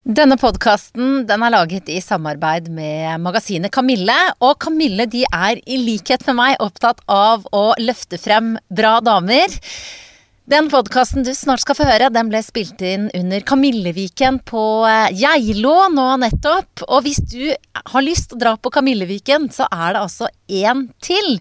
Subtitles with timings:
[0.00, 4.14] Denne podkasten den er laget i samarbeid med magasinet Kamille.
[4.40, 9.52] Og Kamille er i likhet med meg opptatt av å løfte frem bra damer.
[10.50, 15.12] Den podkasten du snart skal få høre, den ble spilt inn under Kamilleviken på eh,
[15.14, 16.82] Geilo nå nettopp.
[16.88, 17.52] Og hvis du
[17.92, 21.36] har lyst til å dra på Kamilleviken, så er det altså én til.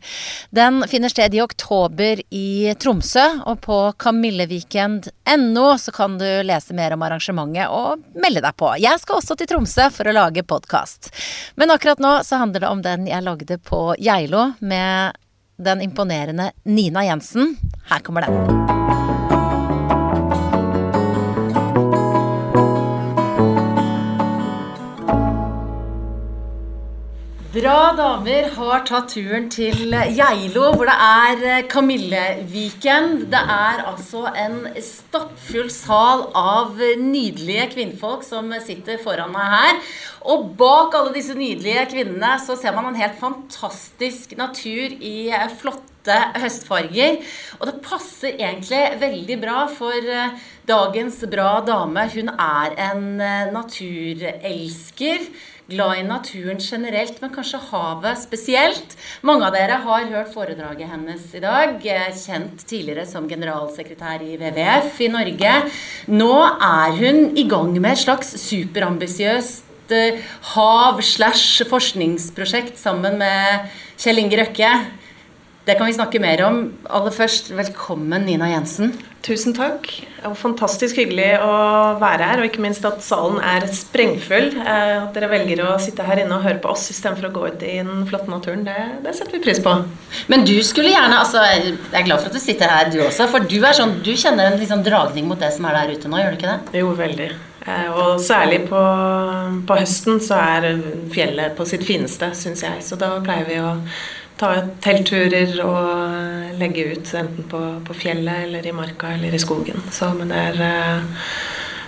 [0.53, 6.93] Den finner sted i oktober i Tromsø, og på kamilleviken.no så kan du lese mer
[6.93, 8.75] om arrangementet og melde deg på.
[8.77, 11.09] Jeg skal også til Tromsø for å lage podkast.
[11.57, 15.17] Men akkurat nå så handler det om den jeg lagde på Geilo med
[15.59, 17.57] den imponerende Nina Jensen.
[17.89, 19.18] Her kommer den.
[27.59, 33.25] Bra damer har tatt turen til Geilo, hvor det er eh, Kamilleviken.
[33.33, 39.81] Det er altså en stappfull sal av nydelige kvinnfolk som sitter foran meg her.
[40.31, 45.51] Og bak alle disse nydelige kvinnene så ser man en helt fantastisk natur i eh,
[45.59, 47.19] flotte høstfarger.
[47.59, 50.39] Og det passer egentlig veldig bra, for eh,
[50.69, 53.07] dagens bra dame, hun er en
[53.51, 55.31] naturelsker
[55.69, 58.95] glad i naturen generelt, men kanskje havet spesielt.
[59.25, 61.77] Mange av dere har hørt foredraget hennes i dag.
[62.19, 65.53] Kjent tidligere som generalsekretær i WWF i Norge.
[66.11, 70.19] Nå er hun i gang med et slags superambisiøst eh,
[70.55, 73.69] hav- slash forskningsprosjekt sammen med
[73.99, 74.73] Kjell Inge Røkke.
[75.69, 76.63] Det kan vi snakke mer om.
[76.89, 78.95] Aller først, velkommen Nina Jensen.
[79.21, 79.89] Tusen takk.
[80.19, 81.51] Det var fantastisk hyggelig å
[81.99, 84.47] være her, og ikke minst at salen er sprengfull.
[84.55, 87.43] Eh, at dere velger å sitte her inne og høre på oss istedenfor å gå
[87.49, 89.73] ut i den flotte naturen, det, det, setter vi pris på.
[90.31, 93.27] Men du skulle gjerne altså, Jeg er glad for at du sitter her, du også.
[93.31, 96.11] For du, er sånn, du kjenner en liksom dragning mot det som er der ute
[96.11, 96.79] nå, gjør du ikke det?
[96.79, 97.29] Jo, veldig.
[97.67, 98.85] Eh, og særlig på,
[99.67, 100.71] på høsten så er
[101.11, 102.79] fjellet på sitt fineste, syns jeg.
[102.87, 103.75] Så da pleier vi å
[104.39, 109.83] ta teltturer og legge ut enten på, på, fjellet eller i marka eller i skogen.
[109.91, 111.21] Så, men det er eh,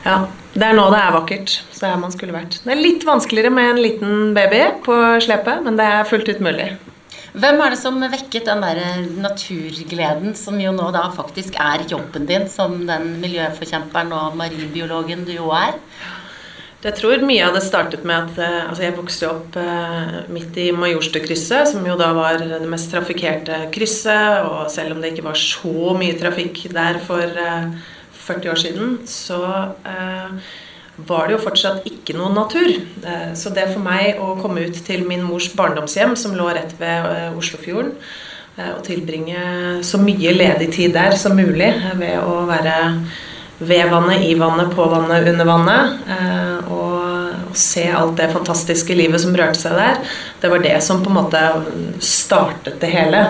[0.05, 0.15] ja,
[0.53, 1.57] det er nå det er vakkert.
[1.71, 2.59] Så det er man skulle vært.
[2.63, 6.41] Det er litt vanskeligere med en liten baby på slepet, men det er fullt ut
[6.43, 6.71] mulig.
[7.31, 8.79] Hvem er det som vekket den der
[9.23, 15.37] naturgleden, som jo nå da faktisk er jobben din som den miljøforkjemperen og marinbiologen du
[15.37, 15.77] jo er?
[16.81, 20.55] Jeg tror mye av det startet med at eh, altså jeg vokste opp eh, midt
[20.57, 24.47] i Majorstukrysset, som jo da var det mest trafikkerte krysset.
[24.47, 28.97] Og selv om det ikke var så mye trafikk der for 40 eh, år siden,
[29.05, 29.43] så
[31.01, 32.73] var det jo fortsatt ikke noe natur.
[33.37, 37.37] Så det for meg å komme ut til min mors barndomshjem, som lå rett ved
[37.39, 37.93] Oslofjorden,
[38.61, 42.75] og tilbringe så mye ledig tid der som mulig ved å være
[43.61, 45.97] ved vannet, i vannet, på vannet, under vannet.
[46.09, 46.97] Eh, og,
[47.51, 49.97] se alt det fantastiske livet som rørte seg der.
[50.39, 51.41] Det var det som på en måte
[51.99, 53.25] startet det hele.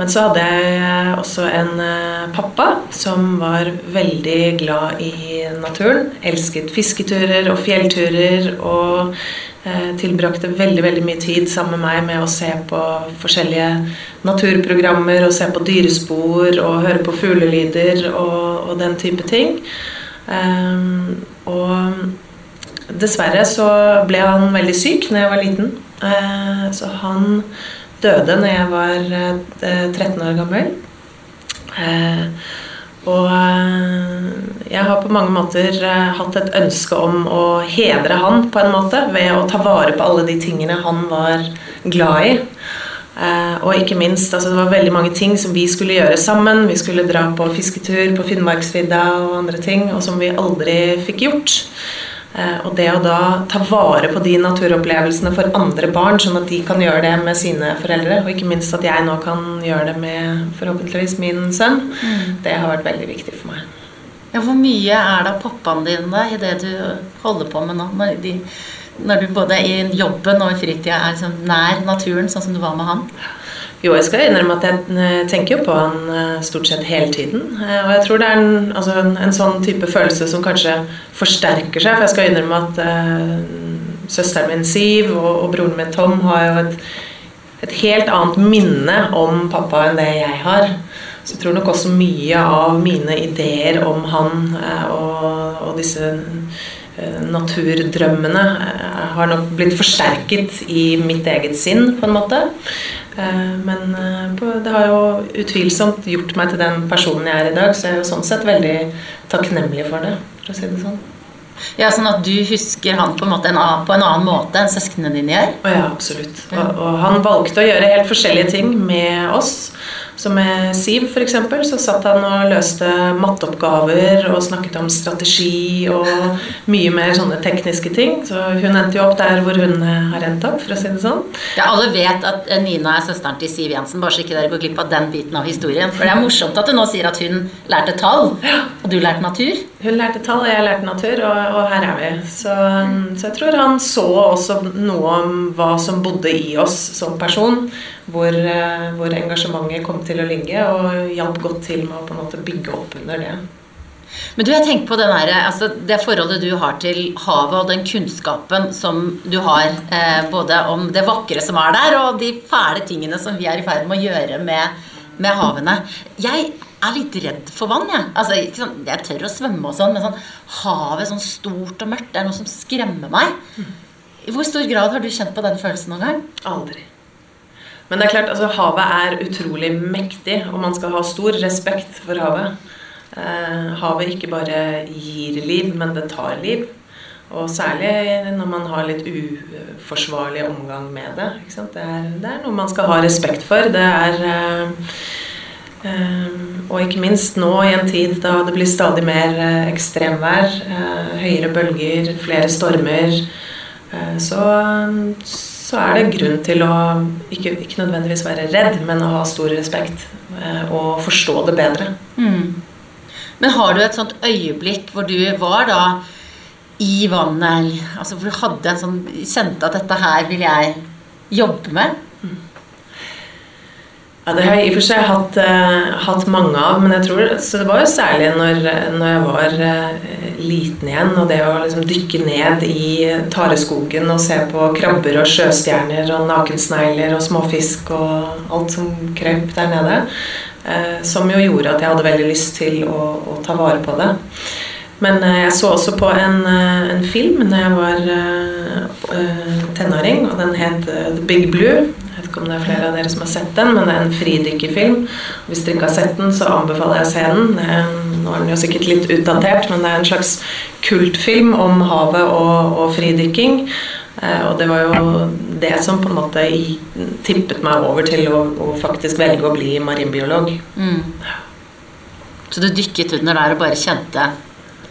[0.00, 6.08] Men så hadde jeg også en eh, pappa som var veldig glad i naturen.
[6.24, 9.14] Elsket fisketurer og fjellturer og
[9.60, 12.78] Eh, tilbrakte veldig veldig mye tid sammen med meg med å se på
[13.20, 13.66] forskjellige
[14.24, 19.58] naturprogrammer og se på dyrespor og høre på fuglelyder og, og den type ting.
[20.30, 23.68] Um, og dessverre så
[24.08, 25.70] ble han veldig syk når jeg var liten.
[26.00, 27.42] Uh, så han
[28.02, 30.74] døde når jeg var uh, 13 år gammel.
[31.70, 32.26] Uh,
[33.08, 34.26] og eh,
[34.68, 38.74] jeg har på mange måter eh, hatt et ønske om å hedre han på en
[38.74, 41.46] måte ved å ta vare på alle de tingene han var
[41.86, 42.34] glad i.
[43.20, 46.66] Eh, og ikke minst, altså det var veldig mange ting som vi skulle gjøre sammen.
[46.68, 51.24] Vi skulle dra på fisketur på Finnmarksvidda og andre ting, og som vi aldri fikk
[51.24, 51.56] gjort.
[52.30, 56.46] Eh, og det å da ta vare på de naturopplevelsene for andre barn, sånn at
[56.50, 59.90] de kan gjøre det med sine foreldre, og ikke minst at jeg nå kan gjøre
[59.90, 62.40] det med forhåpentligvis min sønn, mm.
[62.44, 63.66] det har vært veldig viktig for meg.
[64.30, 66.70] Ja, hvor mye er det av pappaen din da, i det du
[67.24, 67.88] holder på med nå?
[67.98, 68.36] Når, de,
[69.02, 72.62] når du både i jobben og i fritida er liksom nær naturen, sånn som du
[72.62, 73.02] var med han?
[73.80, 77.54] Jo, jeg skal innrømme at jeg tenker jo på han eh, stort sett hele tiden.
[77.56, 80.74] Eh, og jeg tror det er en, altså en, en sånn type følelse som kanskje
[81.16, 81.96] forsterker seg.
[81.96, 86.44] For jeg skal innrømme at uh, søsteren min Siv og, og, broren min Tom har
[86.44, 86.76] jo et,
[87.64, 90.68] et helt annet minne om pappa enn det jeg har.
[91.24, 96.12] Så jeg tror nok også mye av mine ideer om han uh, og, og disse
[97.00, 102.40] eh, naturdrømmene eh, har nok blitt forsterket i mitt eget sinn, på en måte.
[103.16, 103.94] Men
[104.64, 105.00] det har jo
[105.42, 108.26] utvilsomt gjort meg til den personen jeg er i dag, så jeg er jo sånn
[108.26, 108.76] sett veldig
[109.32, 110.14] takknemlig for det,
[110.44, 111.00] for å si det sånn.
[111.76, 115.12] Ja, Sånn at du husker han på en, måte, på en annen måte enn søsknene
[115.14, 115.50] dine gjør?
[115.68, 116.44] Ja, absolutt.
[116.54, 119.70] Og, og han valgte å gjøre helt forskjellige ting med oss.
[120.20, 121.32] Så med Siv f.eks.
[121.70, 122.86] så satt han og løste
[123.16, 126.04] matteoppgaver og snakket om strategi og
[126.68, 128.18] mye mer sånne tekniske ting.
[128.28, 130.90] Så hun endte jo opp der hvor hun eh, har endt opp, for å si
[130.92, 131.22] det sånn.
[131.56, 134.50] Ja, alle vet at eh, Nina er søsteren til Siv Jensen, bare så ikke dere
[134.52, 135.88] går glipp av den biten av historien.
[135.94, 139.24] For det er morsomt at du nå sier at hun lærte tall, og du lærte
[139.24, 139.62] natur.
[139.80, 142.10] Hun lærte tall, og jeg lærte natur, og, og her er vi.
[142.28, 142.58] Så,
[143.16, 147.70] så jeg tror han så også noe om hva som bodde i oss som person
[148.10, 152.16] hvor, eh, hvor, engasjementet kom til å ligge, og hjalp godt til med å på
[152.16, 153.34] en måte bygge opp under det.
[154.34, 157.84] Men du, jeg tenker på her, altså det forholdet du har til havet, og den
[157.86, 162.82] kunnskapen som du har eh, både om det vakre som er der, og de fæle
[162.88, 164.82] tingene som vi er i ferd med å gjøre med,
[165.22, 165.76] med havene.
[166.18, 168.10] Jeg er litt redd for vann, jeg.
[168.18, 170.20] Altså, sånn, jeg tør å svømme og sånn, men sånn,
[170.64, 173.36] havet sånn stort og mørkt, det er noe som skremmer meg.
[174.26, 176.24] I hvor stor grad har du kjent på den følelsen noen gang?
[176.50, 176.89] Aldri.
[177.90, 181.98] Men det er klart, altså, havet er utrolig mektig, og man skal ha stor respekt
[182.04, 182.68] for havet.
[183.18, 186.68] Eh, havet ikke bare gir liv, men det tar liv.
[187.30, 187.90] Og særlig
[188.36, 191.28] når man har litt uforsvarlig omgang med det.
[191.50, 193.70] Det, er, det, er, noe man skal ha respekt for.
[193.70, 194.88] Det er eh,
[195.90, 196.40] eh,
[196.70, 201.14] Og ikke minst nå i en tid da det blir stadig mer eh, ekstremvær, eh,
[201.22, 203.14] høyere bølger, flere stormer,
[203.94, 204.42] eh, så
[205.70, 206.74] så er det grunn til å
[207.30, 210.06] ikke, ikke, nødvendigvis være redd, men å ha stor respekt
[210.40, 211.92] eh, og forstå det bedre.
[212.18, 212.56] Mm.
[213.40, 215.82] Men har du et sånt øyeblikk hvor du var da
[216.82, 220.74] i vannet, altså hvor du hadde en sånn, kjente at dette her vil jeg
[221.40, 221.98] jobbe med?
[224.26, 227.06] Ja, Det har jeg i og for seg hatt, uh, hatt, mange av, men jeg
[227.08, 228.60] tror, så det var jo særlig når,
[228.96, 232.88] når jeg var uh, liten igjen, og det å liksom dykke ned i
[233.32, 239.54] tareskogen og se på krabber og sjøstjerner og nakensnegler og småfisk og alt som krøp
[239.56, 240.00] der nede,
[240.66, 243.96] uh, som jo gjorde at jeg hadde veldig lyst til å, å ta vare på
[244.00, 244.12] det.
[245.00, 248.00] Men jeg så også på en, en film når jeg var
[249.78, 251.86] tenåring, og den het The Big Blue
[252.30, 254.04] vet ikke om det er flere av dere som har sett den, men det er
[254.04, 254.98] en fridykkerfilm.
[255.48, 258.20] Hvis dere ikke har sett den, så anbefaler jeg å se den.
[258.22, 260.34] nå er den jo sikkert litt utdatert, men det er en slags
[260.86, 263.64] kultfilm om havet og, og fridykking.
[264.20, 265.26] Eh, og det var jo
[265.60, 266.44] det som på en måte
[267.26, 270.52] tippet meg over til å, å faktisk velge å bli marinbiolog.
[270.76, 271.00] Mm.
[272.50, 274.30] Så du dykket under der og bare kjente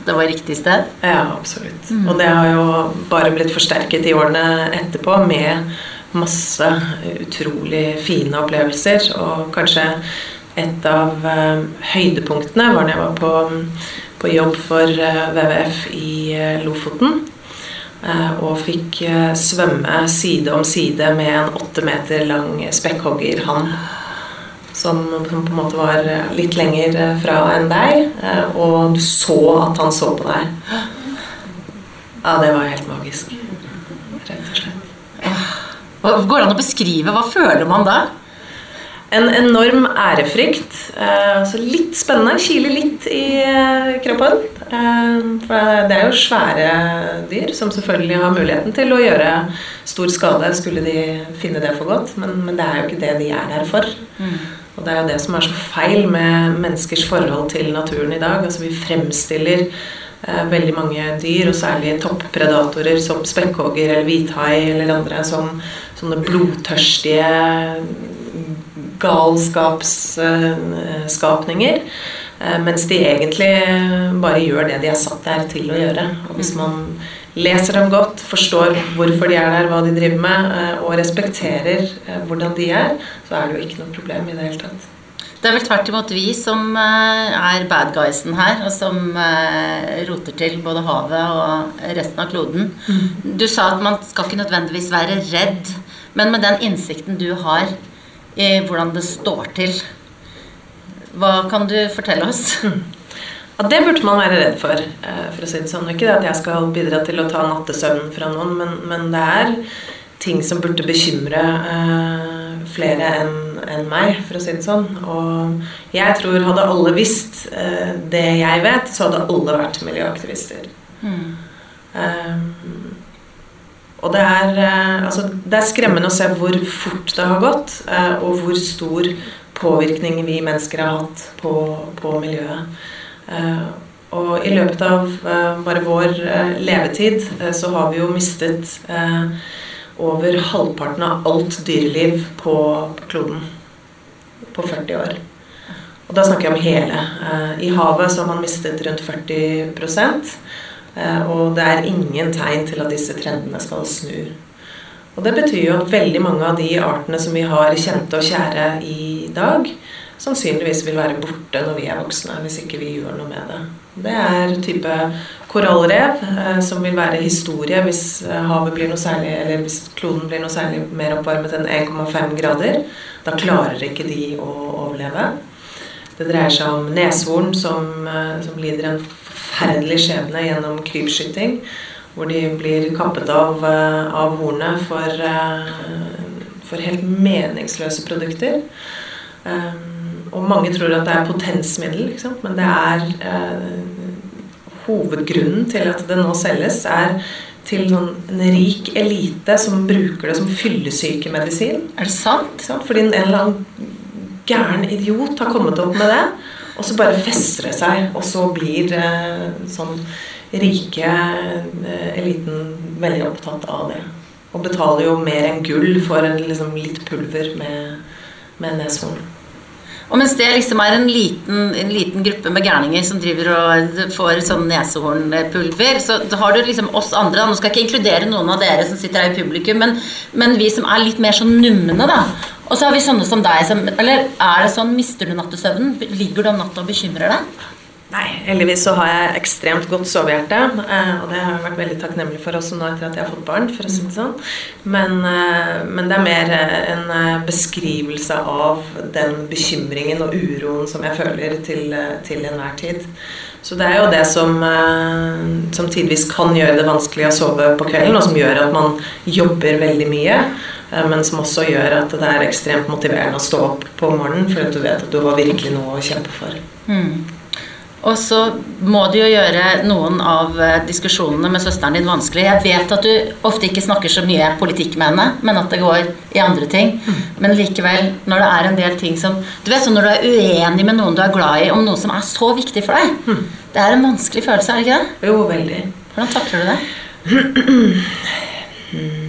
[0.10, 0.84] det var riktig sted?
[1.02, 1.90] Ja, absolutt.
[1.92, 2.08] Mm.
[2.10, 2.66] Og det har jo
[3.12, 5.74] bare blitt forsterket i årene etterpå med
[6.18, 6.68] masse
[7.20, 9.12] utrolig fine opplevelser.
[9.20, 9.86] Og kanskje
[10.60, 11.64] et av eh,
[11.94, 13.34] høydepunktene var da jeg var på,
[14.22, 17.26] på jobb for eh, WWF i eh, Lofoten.
[18.40, 19.02] og fikk
[19.36, 23.74] svømme side om side med en åtte meter lang spekkhoggerhann.
[24.72, 28.16] Som, som, på en måte var litt lenger fra enn deg.
[28.56, 30.48] og du så at han så på deg.
[32.24, 33.36] Ja, det var helt magisk.
[34.30, 34.69] Rett og slett.
[36.02, 37.14] Går det an å beskrive?
[37.14, 38.00] Hva føler man da?
[39.10, 40.76] En enorm ærefrykt.
[40.94, 42.38] Eh, altså litt spennende.
[42.42, 44.44] Kiler litt i eh, kroppen.
[44.70, 46.70] Eh, for det er jo svære
[47.32, 49.32] dyr som selvfølgelig har muligheten til å gjøre
[49.90, 51.00] stor skade skulle de
[51.42, 53.88] finne det for godt, men, men det er jo ikke det de er der for.
[54.20, 54.38] Mm.
[54.78, 58.22] Og det er jo det som er så feil med menneskers forhold til naturen i
[58.22, 58.46] dag.
[58.46, 59.66] Altså vi fremstiller
[60.52, 65.62] veldig mange dyr, og særlig toppredatorer som spekkhogger eller hvithai eller andre, som,
[66.00, 67.28] sånne blodtørstige
[69.00, 71.80] galskapsskapninger.
[72.40, 73.52] Eh, mens de egentlig
[74.24, 76.06] bare gjør det de er satt der til å gjøre.
[76.30, 77.00] Og hvis man
[77.40, 81.82] leser dem godt, forstår hvorfor de er der, hva de driver med, eh, og respekterer
[81.84, 82.96] eh, hvordan de er,
[83.28, 84.88] så er det jo ikke noe problem i det hele tatt.
[85.40, 89.16] Det er vel tvert imot vi som er bad guysen her, og som
[90.10, 92.74] roter til både havet og resten av kloden.
[92.90, 93.38] Mm.
[93.40, 95.72] Du sa at man skal ikke nødvendigvis være redd,
[96.20, 97.72] men med den innsikten du har
[98.36, 99.72] i hvordan det står til
[101.20, 102.60] hva kan du fortelle oss?
[103.60, 104.72] Ja, Det burde man være redd for.
[104.80, 105.90] Eh, for å si det sånn.
[105.92, 109.24] Ikke det at jeg skal bidra til å ta nattesøvnen fra noen, men, men, det
[109.24, 109.52] er
[110.24, 113.36] ting som burde bekymre uh, flere enn
[113.72, 114.88] en meg, for å si det sånn.
[115.04, 120.72] Og jeg tror hadde alle visst uh, det jeg vet, så hadde alle vært miljøaktivister.
[121.04, 121.28] Mm.
[122.00, 122.42] Um,
[124.00, 127.76] og det er, uh, altså, det er skremmende å se hvor fort det har gått,
[128.24, 129.12] og hvor stor
[129.60, 131.54] påvirkning vi mennesker har hatt på,
[132.00, 132.80] på miljøet.
[133.28, 133.68] Eh,
[134.18, 138.80] og i løpet av eh, bare vår eh, levetid så har vi jo mistet
[140.00, 142.56] over halvparten av alt dyreliv på
[143.12, 143.44] kloden
[144.56, 145.18] på 40 år.
[146.08, 147.02] Og da snakker jeg om hele.
[147.62, 149.76] I havet så har man mistet rundt 40
[150.98, 154.30] og det er ingen tegn til at disse trendene skal snu.
[155.20, 158.24] Og det betyr jo at veldig mange av de artene som vi har kjente og
[158.24, 159.68] kjære i dag,
[160.20, 163.60] sannsynligvis vil være borte når vi er voksne, hvis ikke vi gjør noe med det.
[164.04, 164.96] Det er type
[165.52, 170.28] korallrev, eh, som vil være historie hvis eh, havet blir noe særlig, eller hvis kloden
[170.32, 172.84] blir noe særlig mer oppvarmet enn 1,5 grader.
[173.26, 174.50] Da klarer ikke de å
[174.86, 175.32] overleve.
[176.20, 179.04] Det dreier seg om neshorn som, eh, som lider en
[179.50, 181.60] forferdelig skjebne gjennom krypskyting
[182.16, 185.70] hvor de blir kappet av, eh, av hornet for, eh,
[186.64, 188.62] for, helt meningsløse produkter.
[189.46, 189.74] Eh,
[190.34, 192.12] og mange tror at det er potensmiddel,
[192.44, 193.00] men det er
[194.86, 197.24] hovedgrunnen til at det nå selges, er
[197.66, 201.92] til en rik elite som bruker det som fyllesykemedisin.
[201.98, 202.62] Er det sant?
[202.86, 203.66] Fordi en eller annen
[204.46, 206.24] gæren idiot har kommet opp med det,
[206.80, 209.98] og så bare fester det seg, og så blir eh, sånn
[210.50, 212.72] rike eh, eliten
[213.02, 214.04] veldig opptatt av det.
[214.56, 218.00] Og betaler jo mer enn gull for en, liksom, litt pulver med,
[218.64, 219.20] med neshorn.
[220.10, 224.00] Og mens det liksom er en liten, en liten gruppe med gærninger som driver og
[224.16, 228.50] får sånn nesehornpulver, så har du liksom oss andre Nå skal jeg ikke inkludere noen
[228.50, 230.00] av dere som sitter her i publikum, men,
[230.34, 232.24] men vi som er litt mer sånn numne, da.
[232.70, 235.98] Og så har vi sånne som deg som Eller er det sånn, mister du nattesøvnen?
[236.14, 237.68] Ligger du om natta og bekymrer deg?
[238.10, 240.58] Nei, heldigvis så har jeg ekstremt godt sovehjerte.
[240.82, 243.30] Eh, og det har jeg vært veldig takknemlig for også nå etter at jeg har
[243.30, 243.68] fått barn.
[243.70, 244.32] for å si det sånn.
[244.90, 248.82] Men, eh, men det er mer eh, en beskrivelse av
[249.14, 251.94] den bekymringen og uroen som jeg føler til,
[252.26, 253.06] til enhver tid.
[253.62, 254.56] Så det er jo det som,
[255.76, 258.96] som tidvis kan gjøre det vanskelig å sove på kvelden, og som gjør at man
[259.28, 260.38] jobber veldig mye.
[260.90, 264.66] Men som også gjør at det er ekstremt motiverende å stå opp på morgenen, for
[264.66, 266.56] at du vet at du har virkelig noe å kjempe for.
[266.90, 267.28] Mm.
[268.00, 268.38] Og så
[268.80, 272.46] må du jo gjøre noen av eh, diskusjonene med søsteren din vanskelig.
[272.46, 275.82] Jeg vet at du ofte ikke snakker så mye politikk med henne, men at det
[275.82, 276.94] går i andre ting.
[277.44, 280.24] Men likevel, når det er en del ting som Du vet sånn når du er
[280.30, 283.08] uenig med noen du er glad i, om noe som er så viktig for deg.
[283.76, 285.30] Det er en vanskelig følelse, er det ikke det?
[285.30, 285.82] Jo, veldig.
[286.16, 286.80] Hvordan takler du det?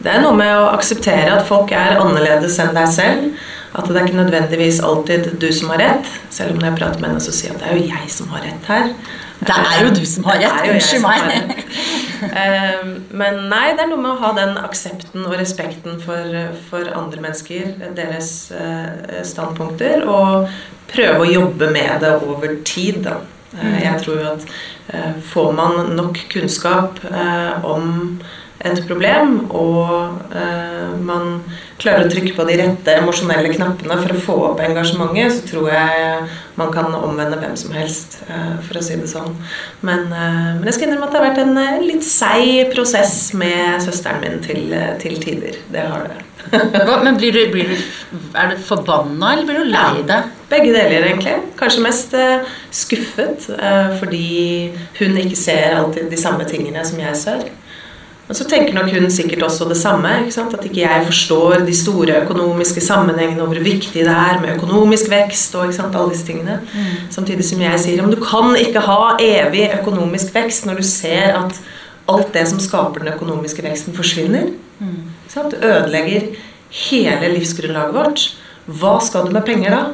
[0.00, 3.40] Det er noe med å akseptere at folk er annerledes enn deg selv.
[3.70, 6.14] At det er ikke nødvendigvis alltid du som har rett.
[6.32, 8.14] Selv om når jeg prater med henne, så sier jeg at det er jo jeg
[8.16, 8.88] som har rett her.
[9.40, 10.70] Det er jo du som har rett.
[10.72, 11.66] Unnskyld meg.
[12.20, 16.34] Ehm, men nei, det er noe med å ha den aksepten og respekten for,
[16.68, 20.50] for andre mennesker, deres eh, standpunkter, og
[20.90, 23.16] prøve å jobbe med det over tid, da.
[23.54, 23.78] Eh, mm.
[23.86, 24.44] Jeg tror jo at
[24.92, 27.00] eh, får man nok kunnskap
[27.64, 28.20] om
[28.60, 30.30] et problem, og
[31.00, 31.40] man
[31.80, 35.70] klarer å trykke på de rette emosjonelle knappene for å få opp engasjementet, så tror
[35.72, 36.28] jeg
[36.60, 39.32] man kan omvende hvem som helst, eh, for å si det sånn.
[39.86, 43.32] Men, eh, men jeg skal innrømme at det har vært en eh, litt seig prosess
[43.32, 45.56] med søsteren min til, til tider.
[45.72, 46.26] Det har det.
[47.04, 47.76] men blir du, blir du,
[48.34, 50.30] Er du forbanna, eller blir du lei deg?
[50.50, 51.36] Begge deler, egentlig.
[51.60, 52.16] Kanskje mest
[52.74, 53.44] skuffet
[54.00, 57.44] fordi hun ikke ser alltid de samme tingene som jeg ser.
[58.30, 60.10] Men så tenker nok hun sikkert også det samme.
[60.28, 64.52] Ikke At ikke jeg forstår de store økonomiske sammenhengene og hvor viktig det er med
[64.54, 65.56] økonomisk vekst.
[65.58, 66.60] og alle disse tingene.
[66.70, 67.10] Mm.
[67.10, 71.34] Samtidig som jeg sier at du kan ikke ha evig økonomisk vekst når du ser
[71.42, 71.58] at
[72.06, 74.54] alt det som skaper den økonomiske veksten, forsvinner.
[74.78, 75.10] Mm.
[75.34, 76.30] Du ødelegger
[76.70, 78.36] hele livsgrunnlaget vårt.
[78.66, 79.84] Hva skal du med penger da?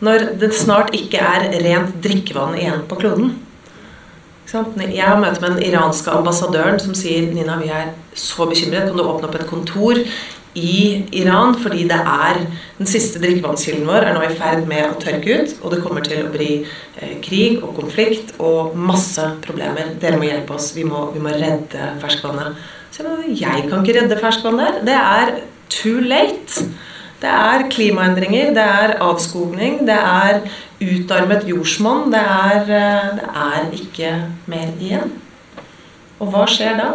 [0.00, 3.34] Når det snart ikke er rent drikkevann igjen på kloden.
[4.46, 8.86] Jeg har møte med den iranske ambassadøren som sier Nina, vi er så bekymret.
[8.86, 9.98] Kan du åpne opp et kontor
[10.56, 12.38] i Iran, fordi det er
[12.78, 16.06] den siste drikkevannskilden vår er nå i ferd med å tørke ut, og det kommer
[16.06, 19.96] til å bli eh, krig og konflikt og masse problemer.
[20.00, 20.70] Dere må hjelpe oss.
[20.76, 22.56] Vi må, vi må redde ferskvannet.
[22.94, 24.78] Så jeg kan ikke redde ferskvann der.
[24.86, 25.34] Det er
[25.74, 26.68] too late.
[27.26, 30.44] Det er klimaendringer, det er avskogning, det er
[30.78, 32.12] utarmet jordsmonn.
[32.12, 34.10] Det, eh, det er ikke
[34.46, 35.16] mer igjen.
[36.22, 36.92] Og hva skjer da?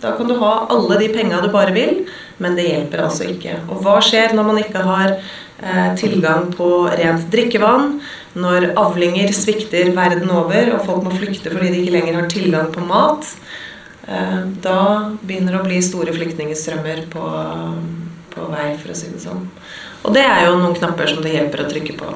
[0.00, 2.04] Da kan du ha alle de penga du bare vil,
[2.38, 3.58] men det hjelper altså ikke.
[3.68, 7.98] Og hva skjer når man ikke har eh, tilgang på rent drikkevann?
[8.38, 12.70] Når avlinger svikter verden over, og folk må flykte fordi de ikke lenger har tilgang
[12.72, 13.34] på mat?
[14.06, 14.78] Eh, da
[15.20, 17.26] begynner det å bli store flyktningstrømmer på,
[18.32, 19.44] på vei, for å si det sånn.
[20.02, 22.14] Og det er jo noen knapper som det hjelper å trykke på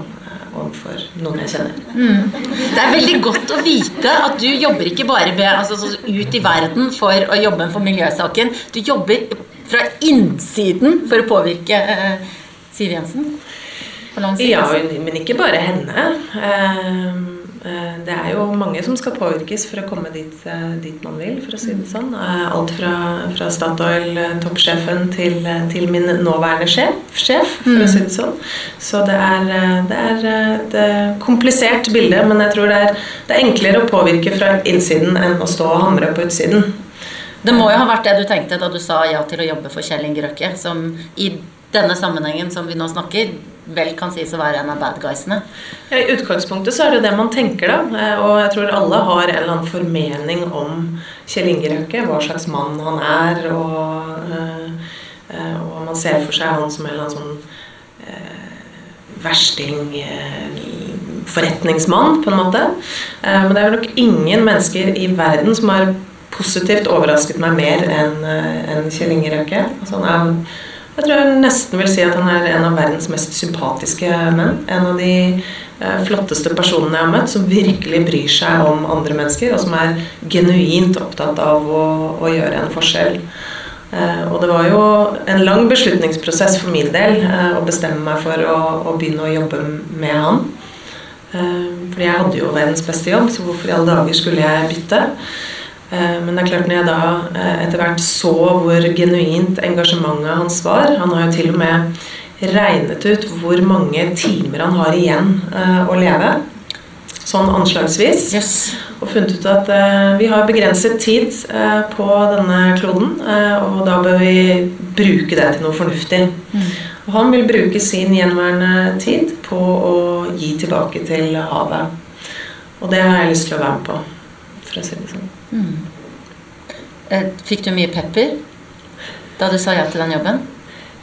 [0.57, 1.77] overfor noen jeg kjenner.
[1.93, 2.31] Mm.
[2.73, 6.43] Det er veldig godt å vite at du jobber ikke bare med, altså, ut i
[6.45, 8.55] verden for å jobbe for miljøsaken.
[8.73, 9.29] Du jobber
[9.67, 12.35] fra innsiden for å påvirke eh,
[12.77, 13.37] Siv Jensen.
[14.41, 14.65] Ja,
[15.05, 16.07] men ikke bare henne.
[16.41, 17.36] Eh,
[18.07, 21.41] det er jo mange som skal påvirkes for å komme dit, eh, dit man vil,
[21.43, 22.13] for å si det sånn.
[22.15, 22.93] Eh, alt fra,
[23.35, 25.41] fra Statoil-toppsjefen til,
[25.73, 28.37] til, min nåværende sjef, sjef, for å si det sånn.
[28.79, 29.51] Så det er,
[29.91, 30.79] det er et
[31.25, 35.41] komplisert bilde, men jeg tror det er, det er enklere å påvirke fra innsiden enn
[35.43, 36.71] å stå og hamre på utsiden.
[37.47, 39.71] Det må jo ha vært det du tenkte da du sa ja til å jobbe
[39.71, 41.35] for Kjell Inge Røkke, som i
[41.75, 43.35] denne sammenhengen som vi nå snakker,
[43.75, 45.41] vel kan sies å være en av bad guysene.
[45.91, 47.79] Ja, I utgangspunktet så er det det man tenker, da.
[47.99, 52.21] Eh, og jeg tror alle har en eller annen formening om Kjell Inge Røkke, hva
[52.23, 57.09] slags mann han er, og, øh, og man ser for seg han som en eller
[57.09, 57.55] annen sånn
[59.25, 59.97] versting
[61.27, 62.61] forretningsmann, på en måte.
[63.25, 65.95] Men det er nok ingen mennesker i verden som har
[66.37, 69.65] positivt overrasket meg mer enn Kjell Inge Røkke.
[69.81, 70.55] Altså, han er
[70.97, 74.63] jeg tror jeg nesten vil si at han er en av verdens mest sympatiske menn.
[74.73, 79.19] En av de eh, flotteste personene jeg har møtt, som virkelig bryr seg om andre
[79.19, 79.99] mennesker, og som er
[80.33, 81.85] genuint opptatt av å,
[82.17, 83.19] å gjøre en forskjell.
[83.93, 84.81] Eh, og det var jo
[85.29, 88.57] en lang beslutningsprosess for min del eh, å bestemme meg for å,
[88.89, 89.61] å begynne å jobbe
[90.01, 90.47] med han.
[91.37, 95.01] For jeg hadde jo verdens beste jobb, så hvorfor i alle dager skulle jeg bytte?
[95.91, 97.01] Eh, men det er klart når jeg da
[97.39, 98.33] eh, etter hvert så
[98.65, 102.01] hvor genuint engasjementet hans var Han har jo til og med
[102.43, 106.33] regnet ut hvor mange timer han har igjen eh, å leve.
[107.27, 108.27] Sånn anslagsvis.
[108.37, 108.51] Yes.
[109.01, 109.71] Og funnet ut at
[110.21, 111.35] vi har begrenset tid
[111.97, 113.17] på denne kloden.
[113.19, 114.37] og da bør vi
[114.95, 116.23] bruke det til noe fornuftig.
[116.55, 116.69] Mm.
[117.09, 119.97] Og han vil bruke sin gjenværende tid på å
[120.39, 121.99] gi tilbake til havet.
[122.79, 123.99] Og det har jeg lyst til å være med på,
[124.71, 125.36] for å si det sånn.
[125.53, 125.87] Mm.
[127.09, 128.37] Eh, fikk du mye pepper
[129.39, 130.45] da du sa ja til den jobben?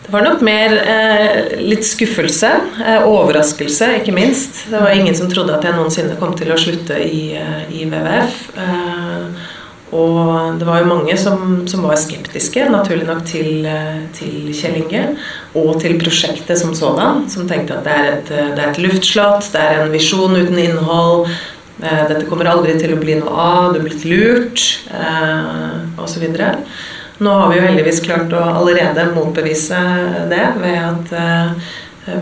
[0.03, 2.49] Det var nok mer eh, litt skuffelse.
[2.83, 4.65] Eh, overraskelse, ikke minst.
[4.71, 7.85] Det var ingen som trodde at jeg noensinne kom til å slutte i, eh, i
[7.87, 8.41] WWF.
[8.59, 9.45] Eh,
[9.93, 14.81] og det var jo mange som, som var skeptiske, naturlig nok, til, eh, til, Kjell
[14.81, 15.05] Inge.
[15.55, 17.23] Og til prosjektet som sådan.
[17.31, 20.59] Som tenkte at det er et, det er et luftslott, det er en visjon uten
[20.65, 21.29] innhold.
[21.83, 26.23] Eh, dette kommer aldri til å bli noe av, du er blitt lurt, eh, osv.
[27.23, 29.79] Nå har vi jo heldigvis klart å allerede motbevise
[30.31, 31.73] det ved at eh,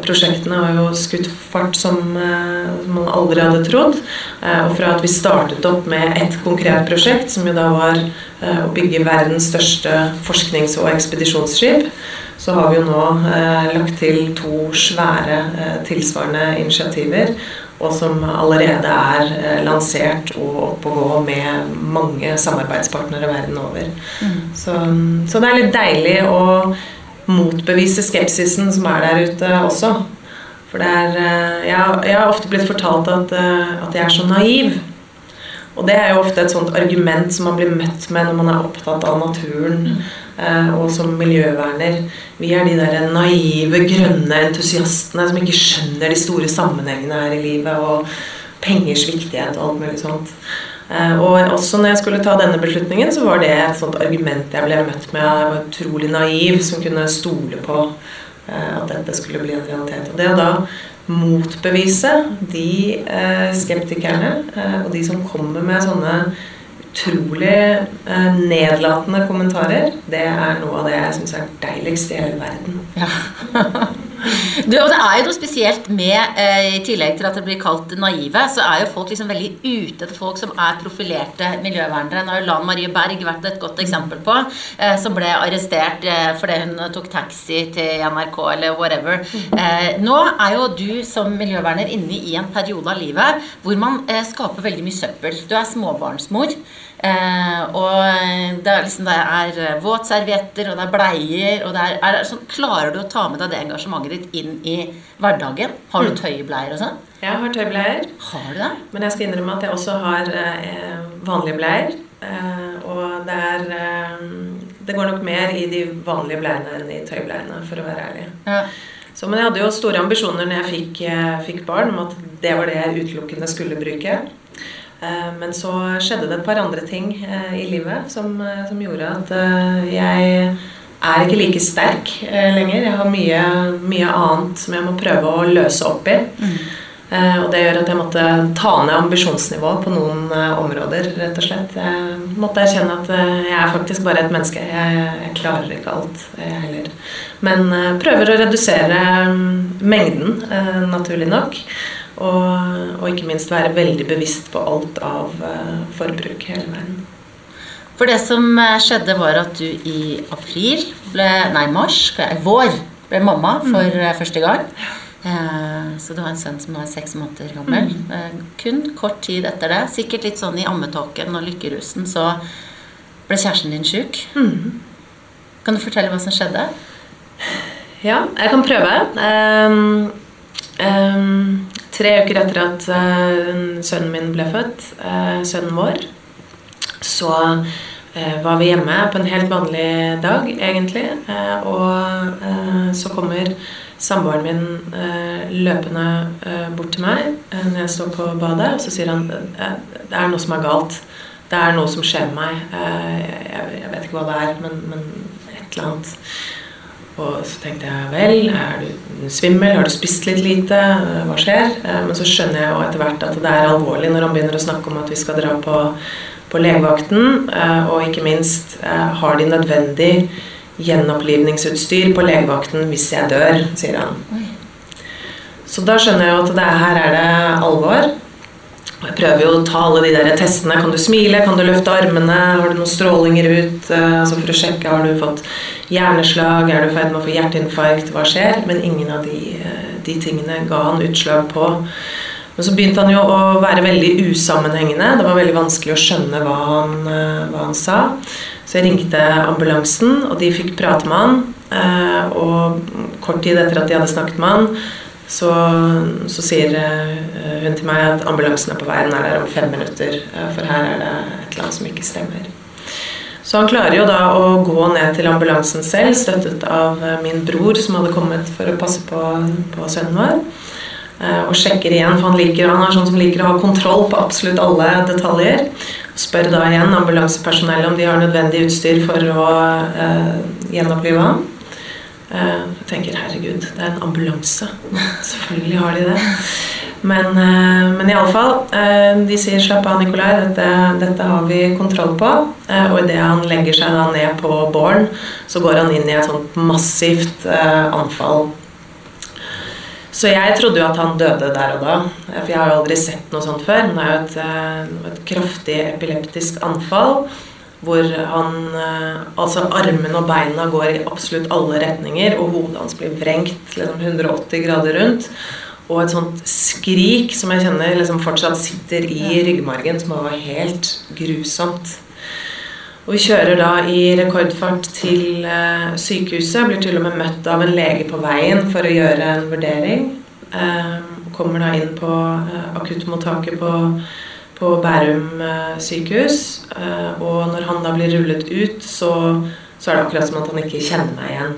[0.01, 3.95] prosjektene har jo skutt fart som, man aldri hadde trodd.
[3.97, 8.67] Og fra at vi startet opp med ett konkret prosjekt, som jo da var å
[8.75, 9.95] bygge verdens største
[10.27, 11.89] forsknings- og ekspedisjonsskip,
[12.37, 13.07] så har vi jo nå
[13.73, 15.41] lagt til to svære
[15.89, 17.33] tilsvarende initiativer
[17.81, 23.89] og som allerede er eh, lansert og oppe og gå med mange samarbeidspartnere verden over.
[24.21, 24.39] Mm.
[24.55, 24.77] Så,
[25.27, 26.41] så, det er litt deilig å
[27.31, 29.93] motbevise skepsisen som er der ute også.
[30.71, 34.15] For det er eh, Jeg, jeg har ofte blitt fortalt at, eh, at jeg er
[34.15, 34.79] så naiv.
[35.75, 38.51] Og det er jo ofte et sånt argument som man blir møtt med når man
[38.51, 40.01] er opptatt av naturen.
[40.41, 41.99] Eh, og som miljøverner.
[42.41, 47.41] Vi er de der naive, grønne entusiastene som ikke skjønner de store sammenhengene her i
[47.43, 48.07] livet, og
[48.61, 50.31] pengers viktighet og alt mulig sånt.
[50.89, 54.55] Eh, og også når jeg skulle ta denne beslutningen, så var det et sånt argument
[54.57, 55.21] jeg ble møtt med.
[55.21, 57.83] Jeg var utrolig naiv som kunne stole på
[58.49, 60.09] eh, at dette skulle bli en realitet.
[60.09, 60.49] Og det å da
[61.11, 62.11] motbevise
[62.53, 63.01] de
[63.57, 64.29] skeptikerne
[64.85, 66.13] og de som kommer med sånne
[66.91, 72.39] utrolig eh, nedlatende kommentarer, det er noe av det jeg syns er deiligst i hele
[72.41, 72.81] verden.
[72.99, 73.11] Ja.
[74.67, 77.59] Du, og det er jo noe spesielt med, eh, i tillegg til at det blir
[77.61, 82.23] kalt naive, så er jo folk liksom veldig ute etter folk som er profilerte miljøvernere.
[82.25, 84.37] Nå har jo Lan Marie Berg vært et godt eksempel på,
[84.77, 89.23] eh, som ble arrestert eh, fordi hun tok taxi til NRK eller whatever.
[89.57, 94.03] Eh, nå er jo du som miljøverner inne i en periode av livet hvor man
[94.09, 95.41] eh, skaper veldig mye søppel.
[95.49, 96.55] Du er småbarnsmor.
[97.01, 101.95] Eh, og det er, liksom, det er våtservietter, og det er bleier og det er,
[102.05, 104.75] er sånn, Klarer du å ta med deg det engasjementet ditt inn i
[105.21, 105.73] hverdagen?
[105.93, 107.01] Har du tøybleier og sånn?
[107.21, 108.05] Jeg har tøybleier.
[108.29, 108.69] Har du det?
[108.93, 111.91] Men jeg skal innrømme at jeg også har eh, vanlige bleier.
[112.21, 114.25] Eh, og det er eh,
[114.85, 118.27] Det går nok mer i de vanlige bleiene enn i tøybleiene, for å være ærlig.
[118.45, 118.61] Ja.
[119.13, 122.15] Så, men jeg hadde jo store ambisjoner når jeg fikk, eh, fikk barn, om at
[122.41, 124.19] det var det jeg utelukkende skulle bruke.
[125.01, 128.81] Eh, Men så skjedde det et par andre ting eh, i livet som, eh, som
[128.81, 129.31] gjorde at
[129.89, 130.27] jeg
[131.01, 132.83] er ikke like sterk lenger.
[132.85, 133.41] Jeg har mye,
[133.81, 136.19] mye annet som jeg må prøve å løse opp i.
[137.11, 140.29] Eh, Og det gjør at jeg måtte ta ned ambisjonsnivået på noen
[140.61, 141.73] områder, rett og slett.
[141.75, 144.61] Jeg måtte erkjenne at jeg er faktisk bare et menneske.
[144.61, 146.87] Jeg, jeg klarer ikke alt, jeg heller.
[147.41, 149.01] Men prøver å redusere
[149.33, 150.37] mm, mengden,
[150.93, 151.57] naturlig nok.
[152.21, 156.99] Og, og ikke minst være veldig bevisst på alt av uh, forbruk hele veien.
[158.01, 161.99] For det som eh, skjedde, var at du i april ble Nei, mars,
[162.41, 162.71] vår,
[163.11, 164.15] ble mamma for mm.
[164.17, 164.63] første gang.
[165.21, 167.91] Eh, Så du har en sønn som nå er seks måneder gammel.
[168.09, 172.31] Eh, Kun kort tid etter det, sikkert litt sånn i ammetåken og lykkerusen, så
[173.29, 174.23] ble kjæresten din sjuk.
[175.61, 176.65] Kan du fortelle hva som skjedde?
[178.01, 178.95] Ja, jeg kan prøve.
[179.13, 180.09] Um,
[180.81, 186.01] ehm, tre uker etter at eh, sønnen min ble født, eh, sønnen vår,
[187.03, 187.31] så
[188.15, 189.87] eh, var vi hjemme på en helt vanlig
[190.23, 191.07] dag, egentlig.
[191.67, 193.53] Og så kommer
[194.01, 196.05] samboeren min løpende
[196.75, 200.41] bort til meg når jeg står på badet, og så sier han det er noe
[200.41, 200.97] som er galt.
[201.51, 202.59] Det er noe som skjer med meg.
[203.51, 205.05] Jeg vet ikke hva det er, men, men
[205.53, 206.13] et eller annet.
[207.19, 210.77] Og så tenkte jeg vel, er du svimmel, har du spist litt lite,
[211.27, 211.75] hva skjer?
[211.83, 214.55] Eh, Men så skjønner jeg jo etter hvert at det er alvorlig når han begynner
[214.57, 215.81] å snakke om at vi skal dra på,
[216.51, 220.13] på legevakten, eh, og ikke minst eh, har de nødvendig
[220.81, 224.47] gjenopplivningsutstyr på legevakten hvis jeg dør, sier han.
[225.71, 227.27] Så da skjønner jeg jo at det er, her er det
[227.67, 228.09] alvor.
[229.01, 230.75] Og jeg prøver jo å ta alle de der testene.
[230.77, 231.39] Kan du smile?
[231.41, 232.35] Kan du løfte armene?
[232.61, 233.87] Har du noen strålinger ut?
[233.89, 235.41] Eh, altså for å sjekke har du fått
[235.89, 238.61] hjerneslag, er du i ferd med å få hjerteinfarkt, hva skjer?
[238.69, 241.71] Men ingen av de, eh, de tingene ga han utslag på.
[242.53, 245.17] Men så begynte han jo å være veldig usammenhengende.
[245.17, 247.99] Det var veldig vanskelig å skjønne hva han, eh, hva han sa.
[248.67, 251.43] Så jeg ringte ambulansen, og de fikk prate med han.
[252.35, 252.81] Og
[253.21, 254.77] kort tid etter at de hadde snakket med han,
[255.31, 255.51] så,
[256.27, 259.47] så sier eh, hun til meg at ambulansen er på vei, den er der om
[259.51, 260.17] fem minutter.
[260.19, 262.49] eh, For her er det et eller annet som ikke stemmer.
[263.41, 267.45] Så han klarer jo da å gå ned til ambulansen selv, støttet av eh, min
[267.47, 269.21] bror som hadde kommet for å passe på,
[269.75, 270.43] på sønnen vår.
[271.21, 274.17] Og sjekker igjen, for han, liker, han er sånn som liker å ha kontroll på
[274.17, 275.67] absolutt alle detaljer.
[276.17, 279.45] Spør da igjen ambulansepersonellet om de har nødvendig utstyr for å
[280.01, 280.31] eh,
[280.73, 281.43] gjenopplive ham.
[282.31, 284.67] Eh, Jeg tenker herregud, det er en ambulanse.
[285.31, 286.21] Selvfølgelig har de det.
[287.01, 290.67] Men, eh, men iallfall, eh, de sier 'slapp av, Nikolai, dette,
[291.01, 292.47] dette har vi kontroll på'.
[292.71, 295.09] Og idet han legger seg da ned på båren,
[295.47, 298.51] så går han inn i et sånt massivt anfall.
[300.11, 301.95] Så jeg trodde jo at han døde der og da,
[302.27, 303.91] for jeg har jo aldri sett noe sånt før.
[303.93, 307.27] Men det er jo et, et kraftig epileptisk anfall
[307.81, 312.95] hvor han eh, Altså armene og beina går i absolutt alle retninger, og hodet hans
[312.97, 315.29] blir vrengt liksom 180 grader rundt.
[315.91, 320.87] Og et sånt skrik som jeg kjenner liksom fortsatt sitter i ryggmargen, som var helt
[321.17, 321.97] grusomt.
[323.07, 326.67] Og vi kjører da i rekordfart til eh, sykehuset.
[326.69, 330.05] Blir til og med møtt av en lege på veien for å gjøre en vurdering.
[330.53, 330.99] Eh,
[331.33, 332.11] kommer da inn på
[332.77, 333.71] akuttmottaket på,
[334.61, 336.37] på Bærum eh, sykehus.
[336.77, 339.11] Eh, og når han da blir rullet ut, så,
[339.81, 341.55] så er det akkurat som at han ikke kjenner meg igjen.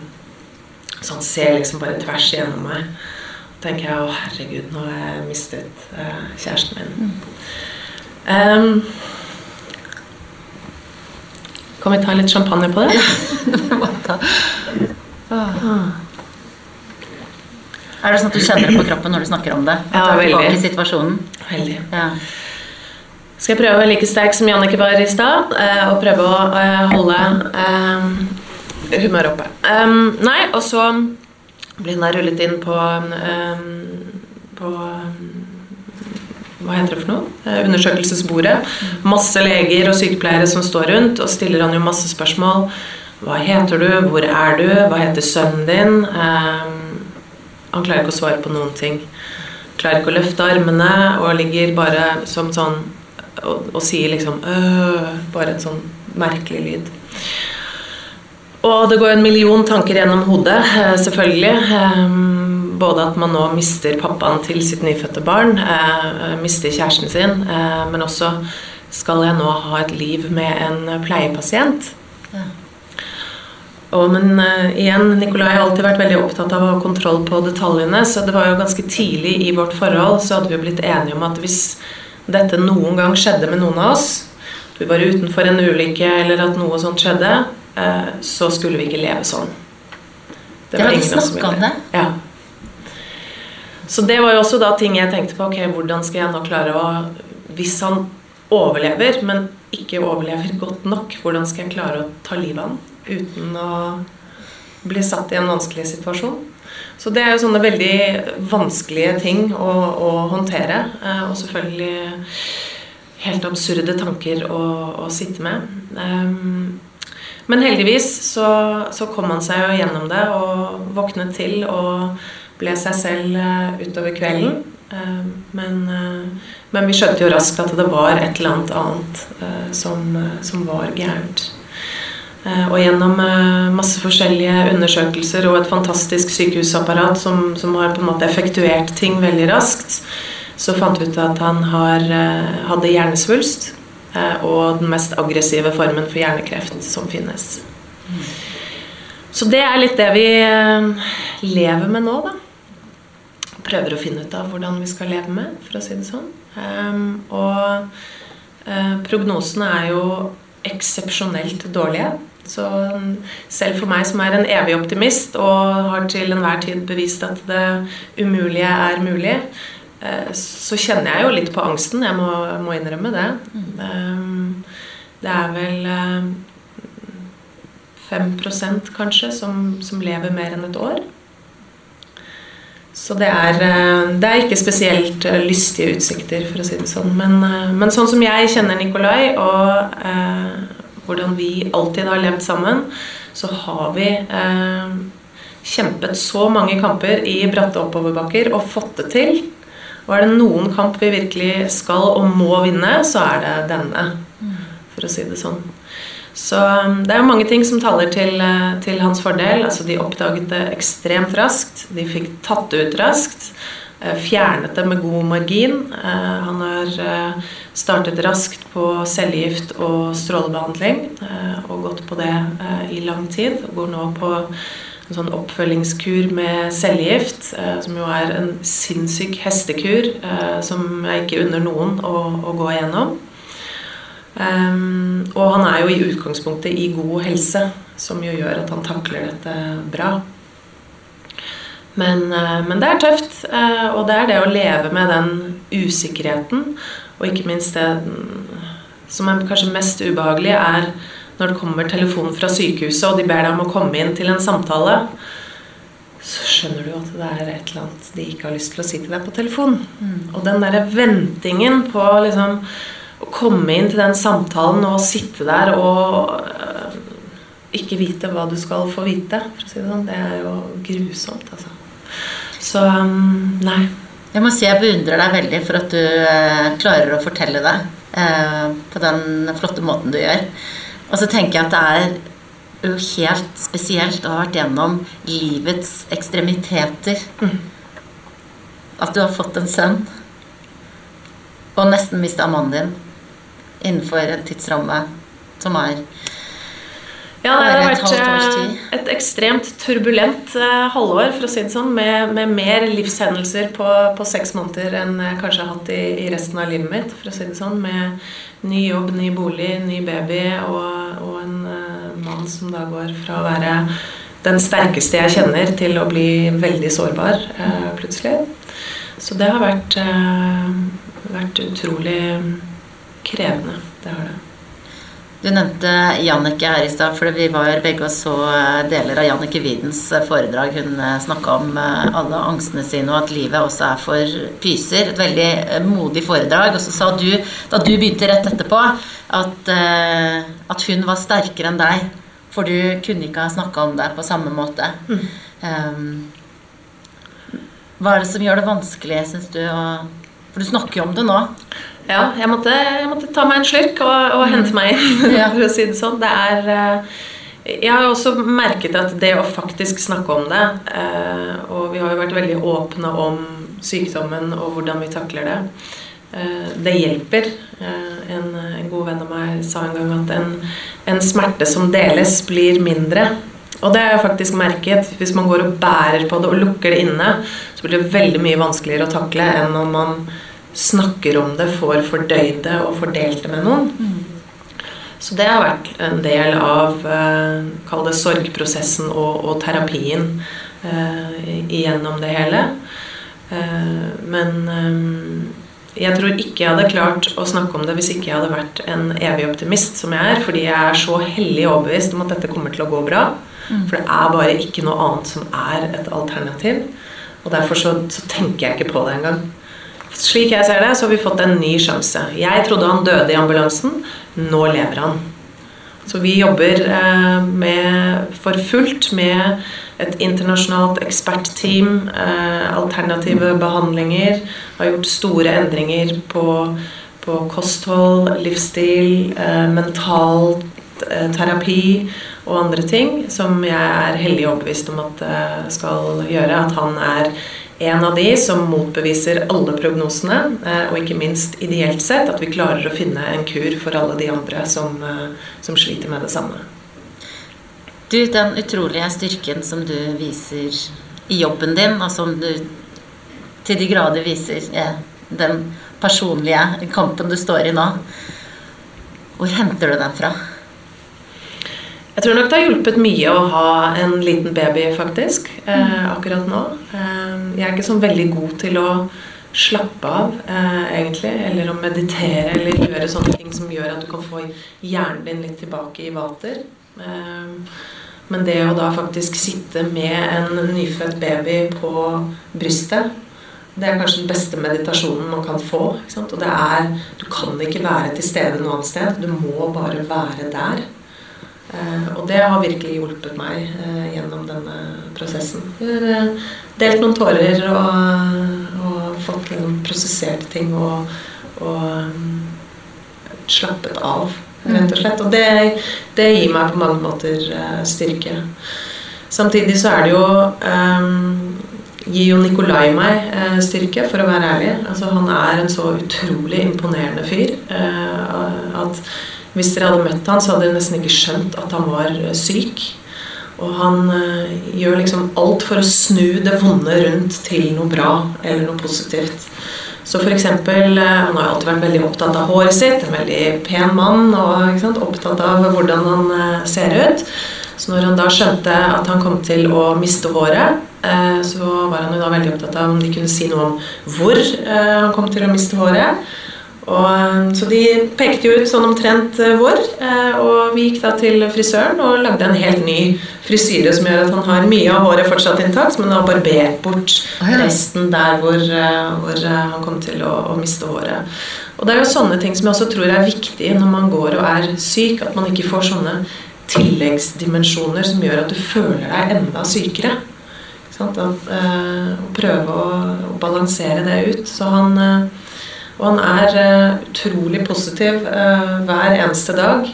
[1.04, 2.86] Så han ser liksom bare tvers igjennom meg.
[3.58, 7.12] Da tenker jeg å herregud, nå har jeg mistet eh, kjæresten min.
[8.24, 8.70] Um,
[11.84, 12.96] kan vi ta litt champagne på det?
[18.04, 19.78] Er det sånn at du kjenner det på kroppen når du snakker om det?
[19.80, 20.48] At Ja, du er veldig.
[20.52, 21.14] i situasjonen?
[21.50, 21.78] Veldig.
[21.92, 22.08] Ja.
[23.44, 26.24] Skal jeg prøve å være like sterk som Jannicke var i stad, eh, og prøve
[26.24, 27.18] å eh, holde
[27.60, 29.50] eh, humøret oppe.
[30.24, 30.86] Nei, og så
[31.76, 32.78] blir hun da rullet inn på,
[34.56, 34.72] på
[36.64, 37.34] hva heter det for noe?
[37.66, 38.56] Undersøkelsesbordet.
[39.04, 42.70] Masse leger og sykepleiere som står rundt og stiller han jo masse spørsmål.
[43.26, 43.90] Hva heter du?
[44.14, 44.68] Hvor er du?
[44.88, 46.06] Hva heter sønnen din?
[46.14, 49.02] Han klarer ikke å svare på noen ting.
[49.82, 50.94] Klarer ikke å løfte armene
[51.26, 52.84] og ligger bare som sånn
[53.42, 55.82] og, og sier liksom øh, Bare en sånn
[56.20, 56.92] merkelig lyd.
[58.64, 61.54] Og det går en million tanker gjennom hodet, eh, selvfølgelig.
[61.74, 67.44] Um, både at man nå mister pappaen til sitt nyfødte barn, uh, mister kjæresten sin,
[67.92, 68.32] men også
[68.94, 71.92] skal jeg nå ha et liv med en pleiepasient?
[72.34, 72.44] Ja.
[73.94, 74.42] Og, men
[74.74, 78.36] igjen, Nikolai har alltid vært veldig opptatt av å ha kontroll på detaljene, så det
[78.36, 81.62] var jo ganske tidlig i vårt forhold så hadde vi blitt enige om at hvis
[82.26, 84.30] dette noen gang skjedde med noen av oss,
[84.74, 87.34] at vi var utenfor en ulykke eller at noe sånt skjedde,
[88.24, 89.50] så skulle vi ikke leve sånn.
[90.72, 91.72] Det var ingen snakka om det?
[91.94, 92.06] Ja.
[93.88, 95.46] Så det var jo også da ting jeg tenkte på.
[95.50, 96.86] Ok, hvordan skal jeg nå klare å
[97.54, 98.08] Hvis han
[98.54, 102.80] overlever, men ikke overlever godt nok, hvordan skal jeg klare å ta livet av han
[103.04, 103.70] uten å
[104.88, 106.40] bli satt i en vanskelig situasjon?
[106.98, 107.96] Så det er jo sånne veldig
[108.52, 110.86] vanskelige ting å, å håndtere.
[111.04, 112.14] Eh, og selvfølgelig
[113.24, 114.64] helt absurde tanker å,
[115.06, 115.68] å sitte med.
[115.96, 116.80] Um,
[117.46, 118.48] men heldigvis så,
[118.96, 122.16] så, kom han seg jo gjennom det og våknet til og
[122.60, 124.62] ble seg selv eh, utover kvelden.
[124.94, 125.26] Eh,
[125.58, 130.06] men, eh, men, vi skjønte jo raskt at det var et eller annet annet som,
[130.46, 131.50] som var gærent.
[132.44, 133.14] Og gjennom
[133.72, 139.22] masse forskjellige undersøkelser og et fantastisk sykehusapparat som, som har på en måte effektuert ting
[139.24, 140.02] veldig raskt,
[140.60, 142.04] så fant vi ut at han har,
[142.68, 143.70] hadde hjernesvulst.
[144.44, 147.62] Og den mest aggressive formen for hjernekreft som finnes.
[149.32, 150.28] Så det er litt det vi
[151.48, 152.36] lever med nå, da
[153.64, 156.30] prøver å finne ut av hvordan vi skal leve med, for å si det sånn.
[156.58, 157.88] Um, og
[159.08, 160.04] prognosene er jo
[160.68, 162.14] eksepsjonelt dårlige.
[162.48, 162.66] Så
[163.48, 167.40] selv for meg som er en evig optimist og har til enhver tid bevist at
[167.48, 167.66] det
[168.20, 169.38] umulige er mulig,
[170.04, 172.04] uh, så kjenner jeg jo litt på angsten.
[172.04, 172.30] Jeg må,
[172.66, 173.30] må innrømme det.
[173.80, 174.66] Um,
[175.24, 176.34] det er vel uh,
[178.14, 181.02] 5 kanskje som, som lever mer enn et år.
[182.94, 186.90] Så det er, eh, det er, ikke spesielt eh, lystige utsikter, for å si det
[186.90, 187.10] sånn.
[187.18, 190.73] Men, eh, men sånn som jeg kjenner Nikolai, og eh,
[191.08, 192.86] hvordan vi alltid har levd sammen,
[193.34, 194.96] så har vi eh,
[195.64, 199.44] kjempet så mange kamper i bratte oppoverbakker og fått det til.
[200.04, 204.10] Og er det noen kamp vi virkelig skal og må vinne, så er det denne,
[204.96, 205.62] for å si det sånn.
[206.34, 209.68] Så um, det er mange ting som taler til, uh, til, hans fordel.
[209.68, 211.86] Altså De oppdaget det ekstremt raskt.
[211.94, 213.52] De fikk tatt det ut raskt.
[214.04, 215.78] Uh, fjernet det med god margin.
[215.96, 221.06] Uh, han har startet raskt på cellegift og strålebehandling
[221.70, 222.34] og gått på det
[222.94, 223.64] i lang tid.
[223.74, 230.12] Går nå på en sånn oppfølgingskur med cellegift, som jo er en sinnssyk hestekur
[230.66, 233.16] som jeg ikke unner noen å, å gå igjennom.
[234.34, 237.68] Um, og han er jo i utgangspunktet i god helse,
[238.02, 239.58] som jo gjør at han takler dette
[239.94, 240.16] bra.
[242.00, 245.34] Men, uh, men det er tøft, uh, og det er det å leve med den
[245.74, 246.74] usikkerheten.
[247.20, 247.88] Og ikke minst det
[249.14, 250.90] som er kanskje mest ubehagelig, er
[251.38, 254.32] når det kommer telefon fra sykehuset, og de ber deg om å komme inn til
[254.32, 255.00] en samtale.
[256.24, 258.88] Så skjønner du at det er et eller annet de ikke har lyst til å
[258.88, 259.80] si til deg på telefon.
[260.00, 260.20] Mm.
[260.32, 262.62] Og den derre ventingen på liksom
[263.24, 266.98] å komme inn til den samtalen og sitte der og øh,
[267.76, 270.56] ikke vite hva du skal få vite, for å si det sånn, det er jo
[270.86, 271.73] grusomt, altså.
[272.64, 273.82] Så um, nei.
[274.34, 277.76] Jeg må si jeg beundrer deg veldig for at du uh, klarer å fortelle det
[278.18, 280.48] eh, på den flotte måten du gjør.
[281.12, 284.98] Og så tenker jeg at det er jo helt spesielt å ha vært gjennom
[285.30, 287.22] livets ekstremiteter.
[287.44, 287.60] Mm.
[289.04, 290.02] At du har fått en sønn
[291.74, 292.92] og nesten mista mannen din
[293.84, 295.00] innenfor en tidsramme
[295.64, 296.04] som er
[297.44, 301.90] ja, det har vært eh, et ekstremt turbulent uh, halvår, for å si det sånn,
[301.92, 306.30] med, med mer livshendelser på, på, seks måneder enn jeg kanskje har hatt i, i,
[306.32, 307.12] resten av livet mitt.
[307.12, 308.24] for å si det sånn, Med
[308.64, 313.42] ny jobb, ny bolig, ny baby og, og en uh, mann som da går fra
[313.42, 313.76] å være
[314.48, 318.38] den sterkeste jeg kjenner, til å bli veldig sårbar uh, plutselig.
[319.20, 320.00] Så det har vært,
[321.32, 322.18] vært utrolig
[323.28, 323.78] krevende.
[324.04, 324.53] Det har det.
[325.44, 325.90] Du nevnte
[326.24, 330.00] Jannicke her i stad, for vi var begge og så eh, deler av Jannicke Widens
[330.16, 330.72] eh, foredrag.
[330.78, 335.12] Hun snakka om alle angstene sine, og at livet også er for pyser.
[335.12, 336.78] Et veldig modig foredrag.
[336.78, 337.28] Og så sa du,
[337.70, 338.80] da du begynte rett etterpå,
[339.42, 342.08] at, at hun var sterkere enn deg.
[342.54, 344.94] For du kunne ikke ha snakka om det på samme måte.
[345.10, 345.24] Mm.
[345.64, 346.28] Um,
[348.00, 349.64] hva er det som gjør det vanskelig, syns du?
[350.54, 351.40] For du snakker jo om det nå.
[352.04, 355.64] Ja, jeg måtte, jeg måtte ta meg en slurk og, og hente meg inn, for
[355.64, 356.20] å si det sånn.
[356.22, 357.20] Det er eh,
[357.80, 362.12] Jeg har også merket at det å faktisk snakke om det eh, Og vi har
[362.12, 363.40] jo vært veldig åpne om
[363.84, 365.58] sykdommen og hvordan vi takler det.
[366.36, 367.50] Eh, det hjelper.
[367.84, 370.54] En, en god venn av meg sa en gang at en,
[371.12, 373.28] en smerte som deles, blir mindre.
[373.82, 375.12] Og det har jeg faktisk merket.
[375.20, 377.36] Hvis man går og bærer på det og lukker det inne,
[377.76, 380.18] så blir det veldig mye vanskeligere å takle enn om man
[380.74, 383.92] snakker om det, får fordøyd det og fordelt det med noen.
[385.24, 390.26] Så det har vært en del av uh, kall det sorgprosessen og, og terapien
[390.84, 391.38] uh,
[391.72, 392.64] gjennom det hele.
[393.48, 395.54] Uh, men um,
[395.96, 398.82] jeg tror ikke jeg hadde klart å snakke om det hvis ikke jeg hadde vært
[398.90, 400.44] en evig optimist som jeg er.
[400.44, 403.26] Fordi jeg er så hellig overbevist om at dette kommer til å gå bra.
[403.70, 403.86] Mm.
[403.88, 406.84] For det er bare ikke noe annet som er et alternativ.
[407.44, 409.44] Og derfor så, så tenker jeg ikke på det engang.
[410.14, 412.28] Slik jeg ser det, så har vi fått en ny sjanse.
[412.38, 414.04] Jeg trodde han døde i ambulansen.
[414.38, 415.22] Nå lever han.
[416.06, 419.64] Så vi jobber eh, med, for fullt med
[420.04, 424.42] et internasjonalt ekspertteam, eh, alternative behandlinger.
[424.78, 426.46] Har gjort store endringer på,
[427.24, 430.62] på kosthold, livsstil, eh, mental
[431.04, 432.08] terapi
[432.46, 435.24] og andre ting som jeg er hellig overbevist om at
[435.74, 436.60] skal gjøre.
[436.62, 437.32] At han er
[437.86, 442.52] en av de som motbeviser alle prognosene, eh, og ikke minst ideelt sett at vi
[442.54, 446.32] klarer å finne en kur for alle de andre som, eh, som sliter med det
[446.34, 446.62] samme.
[448.10, 450.70] Du, den utrolige styrken som du viser
[451.28, 452.52] i jobben din, og som du
[453.64, 454.62] til de grader viser
[455.30, 457.86] den personlige kampen du står i nå,
[459.38, 460.34] hvor henter du den fra?
[462.14, 466.46] Jeg tror nok det har hjulpet mye å ha en liten baby, faktisk, eh, akkurat
[466.46, 466.62] nå.
[466.94, 467.23] Eh,
[467.56, 468.90] jeg er ikke sånn veldig god til å
[469.54, 474.08] slappe av, eh, egentlig, eller å meditere eller gjøre sånne ting som gjør at du
[474.10, 474.42] kan få
[474.82, 476.64] hjernen din litt tilbake i vater.
[477.00, 477.76] Eh,
[478.34, 481.92] men det å da faktisk sitte med en nyfødt baby på
[482.58, 483.12] brystet
[483.74, 485.84] det er kanskje den beste meditasjonen man kan få.
[485.98, 489.22] Og det er Du kan ikke være til stede noe annet sted.
[489.22, 490.84] Du må bare være der.
[491.74, 494.78] Eh, og det har virkelig hjulpet meg eh, gjennom denne
[495.18, 495.66] prosessen.
[495.82, 496.48] Jeg har eh,
[496.82, 501.10] delt noen tårer og, og fått liksom prosessert ting og,
[501.64, 504.32] og slappet av,
[504.64, 505.26] rett og slett.
[505.26, 505.46] Og det,
[506.18, 507.50] det, gir meg på mange måter
[507.90, 508.40] styrke.
[509.34, 510.26] Samtidig så er det jo
[510.62, 511.54] um,
[512.06, 514.72] gir jo Nikolai meg eh, styrke, for å være ærlig.
[514.90, 519.02] Altså, han er en så utrolig imponerende fyr eh, at
[519.54, 522.36] hvis dere hadde møtt han, så hadde dere nesten ikke skjønt at han var eh,
[522.38, 522.84] syk.
[523.62, 528.14] Og han øh, gjør liksom alt for å snu det vonde rundt til noe bra
[528.42, 529.46] eller noe positivt.
[530.04, 533.06] Så for eksempel, øh, Han har alltid vært veldig opptatt av håret sitt.
[533.06, 537.22] En veldig pen mann og sant, opptatt av hvordan han ser ut.
[537.78, 540.82] Så når han da skjønte at han kom til å miste håret,
[541.44, 543.74] så var han jo da veldig opptatt av om de kunne si noe om
[544.16, 544.40] hvor
[544.70, 546.22] han kom til å miste håret.
[546.84, 547.82] Og, eh, så de
[548.20, 549.80] pekte jo ut sånn omtrent vår hvor.
[550.04, 553.16] Eh, og vi gikk da til frisøren og lagde en helt ny
[553.46, 557.16] frisyre som gjør at han har mye av håret fortsatt intakt, men har barbert bort
[557.60, 561.30] resten der hvor, hvor han kom til å, å, miste håret.
[561.78, 564.38] Og det er jo sånne ting som jeg også tror er viktig når man går
[564.40, 566.18] og er syk, at man ikke får sånne
[566.72, 570.18] tilleggsdimensjoner som gjør at du føler deg enda sykere.
[571.04, 572.84] At, Å prøve å,
[573.34, 574.44] å, balansere det ut.
[574.48, 574.94] Så han
[576.00, 579.90] og han er uh, utrolig positiv uh, hver eneste dag.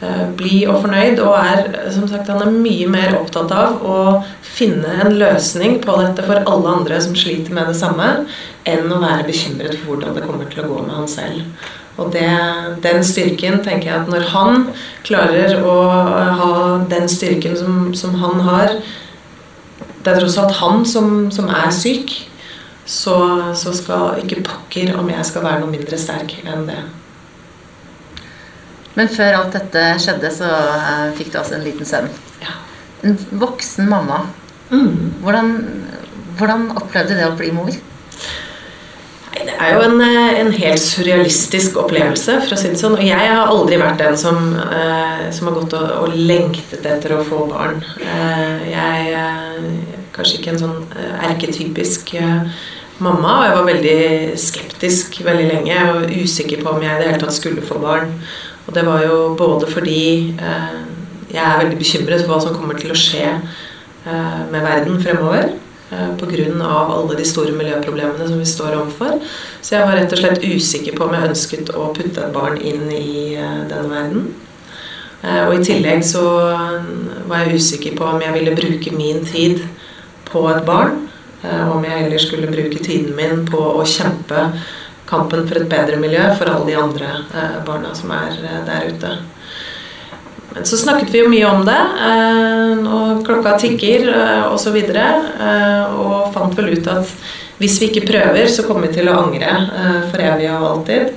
[0.00, 1.20] Uh, blid og fornøyd.
[1.24, 3.98] Og er, som sagt, han er mye mer opptatt av å
[4.44, 8.08] finne en løsning på dette for alle andre som sliter med det samme,
[8.68, 11.68] enn å være bekymret for hvordan det kommer til å gå med han selv.
[12.00, 12.28] Og det,
[12.84, 14.66] den styrken tenker jeg at når han
[15.04, 15.76] klarer å
[16.38, 16.52] ha
[16.88, 18.78] den styrken som, som han har
[20.00, 22.14] Det er tross alt han som, som er syk
[22.90, 23.16] så,
[23.54, 26.80] så skal ikke pokker om jeg skal være noe mindre sterk enn det.
[28.98, 32.10] Men før alt dette skjedde, så uh, fikk du altså en liten sønn.
[32.42, 32.56] Ja.
[33.06, 34.24] En voksen mamma.
[34.72, 35.20] Mm.
[35.22, 35.52] Hvordan,
[36.38, 37.70] hvordan, opplevde du det å bli mor?
[39.40, 42.98] Det er jo en, en, helt surrealistisk opplevelse, for å si det sånn.
[42.98, 47.14] Og jeg har aldri vært den som, eh, som har gått og, og, lengtet etter
[47.16, 47.78] å få barn.
[48.02, 49.64] Eh, jeg er
[50.12, 50.76] kanskje ikke en sånn
[51.30, 52.12] erketypisk
[53.04, 57.08] mamma, og jeg var veldig skeptisk veldig lenge og usikker på om jeg i det
[57.10, 58.12] hele tatt skulle få barn.
[58.66, 60.02] Og det var jo både fordi
[60.36, 60.78] eh,
[61.30, 65.52] jeg er veldig bekymret for hva som kommer til å skje eh, med verden fremover.
[65.90, 66.68] Eh, Pga.
[66.68, 69.18] alle de store miljøproblemene som vi står overfor.
[69.60, 72.60] Så jeg var rett og slett usikker på om jeg ønsket å putte et barn
[72.62, 74.28] inn i eh, denne verden.
[75.24, 76.22] Eh, og i tillegg så
[77.26, 79.64] var jeg usikker på om jeg ville bruke min tid
[80.30, 81.09] på et barn.
[81.42, 84.50] Om jeg heller skulle bruke tiden min på å kjempe
[85.08, 87.12] kampen for et bedre miljø for alle de andre
[87.64, 88.36] barna som er
[88.68, 89.14] der ute.
[90.54, 94.46] Men så snakket vi jo mye om det, eh, og klokka tikker eh.
[94.50, 97.12] Og, eh, og fant vel ut at
[97.60, 99.50] hvis vi ikke prøver, så kommer vi til å angre
[100.10, 101.10] for evig og alltid.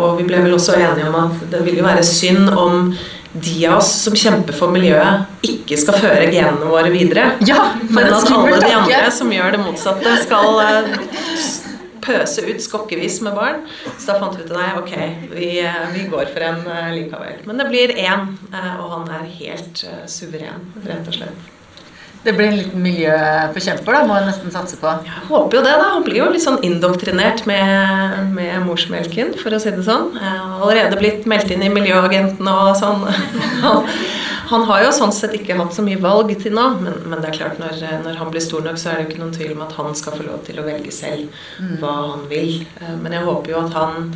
[0.00, 2.88] Og vi ble vel også enige om at det ville være synd om
[3.44, 7.28] de av oss som kjemper for miljøet, ikke skal føre genene våre videre.
[7.46, 10.60] Ja, men at alle de andre som gjør det motsatte, skal
[12.06, 13.64] pøse ut skokkevis med barn.
[13.96, 14.94] Så da fant vi ut nei, ok,
[15.34, 15.50] vi,
[15.96, 17.42] vi går for en uh, likevel.
[17.48, 18.30] Men det blir én,
[18.78, 21.52] og han er helt suveren, rett og slett.
[22.26, 24.90] Det blir en liten miljøforkjemper, da, må jeg nesten satse på.
[25.06, 25.90] Jeg håper jo det, da.
[25.94, 30.10] Han blir jo litt sånn indoktrinert med, med morsmelken, for å si det sånn.
[30.18, 33.06] Allerede blitt meldt inn i Miljøagenten og sånn.
[34.50, 37.32] Han har jo sånn sett ikke hatt så mye valg til nå, men, men det
[37.32, 39.54] er klart når, når, han blir stor nok, så er det jo ikke noen tvil
[39.56, 41.72] om at han skal få lov til å velge selv mm.
[41.82, 42.60] hva han vil.
[42.78, 44.12] Eh, men jeg håper jo at han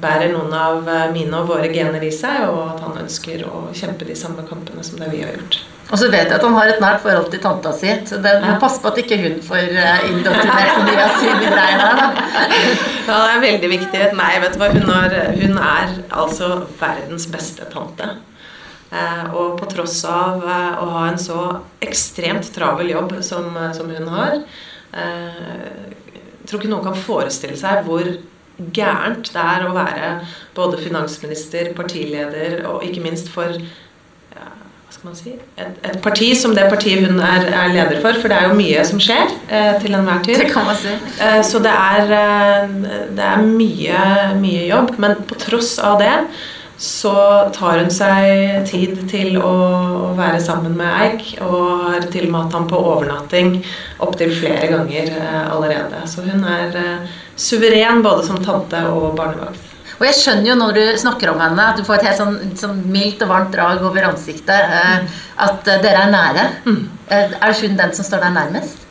[0.00, 3.68] bærer noen av eh, mine og våre gener i seg, og at han ønsker å
[3.76, 5.60] kjempe de samme kampene som det vi har gjort.
[5.90, 8.36] Og så vet jeg at han har et nært forhold til tanta si, så det
[8.44, 8.58] må ja.
[8.62, 12.08] passe på at ikke hun får eh, indoktrinert for mye av sine greier her, da.
[13.10, 14.02] Ja, det er veldig viktig.
[14.14, 18.12] Nei, vet du hva, hun, har, hun er altså verdens beste tante.
[18.94, 21.40] Eh, og på tross av å ha en så
[21.82, 24.32] ekstremt travel jobb som, som hun har
[24.90, 28.08] Jeg tror ikke noen kan forestille seg hvor
[28.74, 30.10] gærent det er å være
[30.56, 36.30] både finansminister, partileder og ikke minst for ja, hva skal man si, et, et, parti
[36.38, 38.20] som det partiet hun er, er, leder for.
[38.20, 40.44] For det er jo mye som skjer eh, til enhver tid.
[40.44, 40.94] Det kan man si.
[41.22, 42.14] Eh, så det er,
[43.16, 44.06] det er mye,
[44.40, 44.96] mye jobb.
[45.02, 46.16] Men på tross av det
[46.80, 47.12] så
[47.52, 52.46] tar hun seg tid til å være sammen med Eik, og har til og med
[52.46, 53.58] hatt ham på overnatting
[54.00, 56.00] opptil flere ganger eh, allerede.
[56.08, 59.66] Så hun er eh, suveren både som tante og barnevakt.
[60.00, 62.36] Og jeg skjønner jo når du snakker om henne, at du får et helt sånn,
[62.56, 64.76] sånn mildt og varmt drag over ansiktet.
[64.80, 66.46] Eh, at dere er nære.
[66.64, 66.84] Mm.
[67.10, 68.86] Er hun den som står deg nærmest?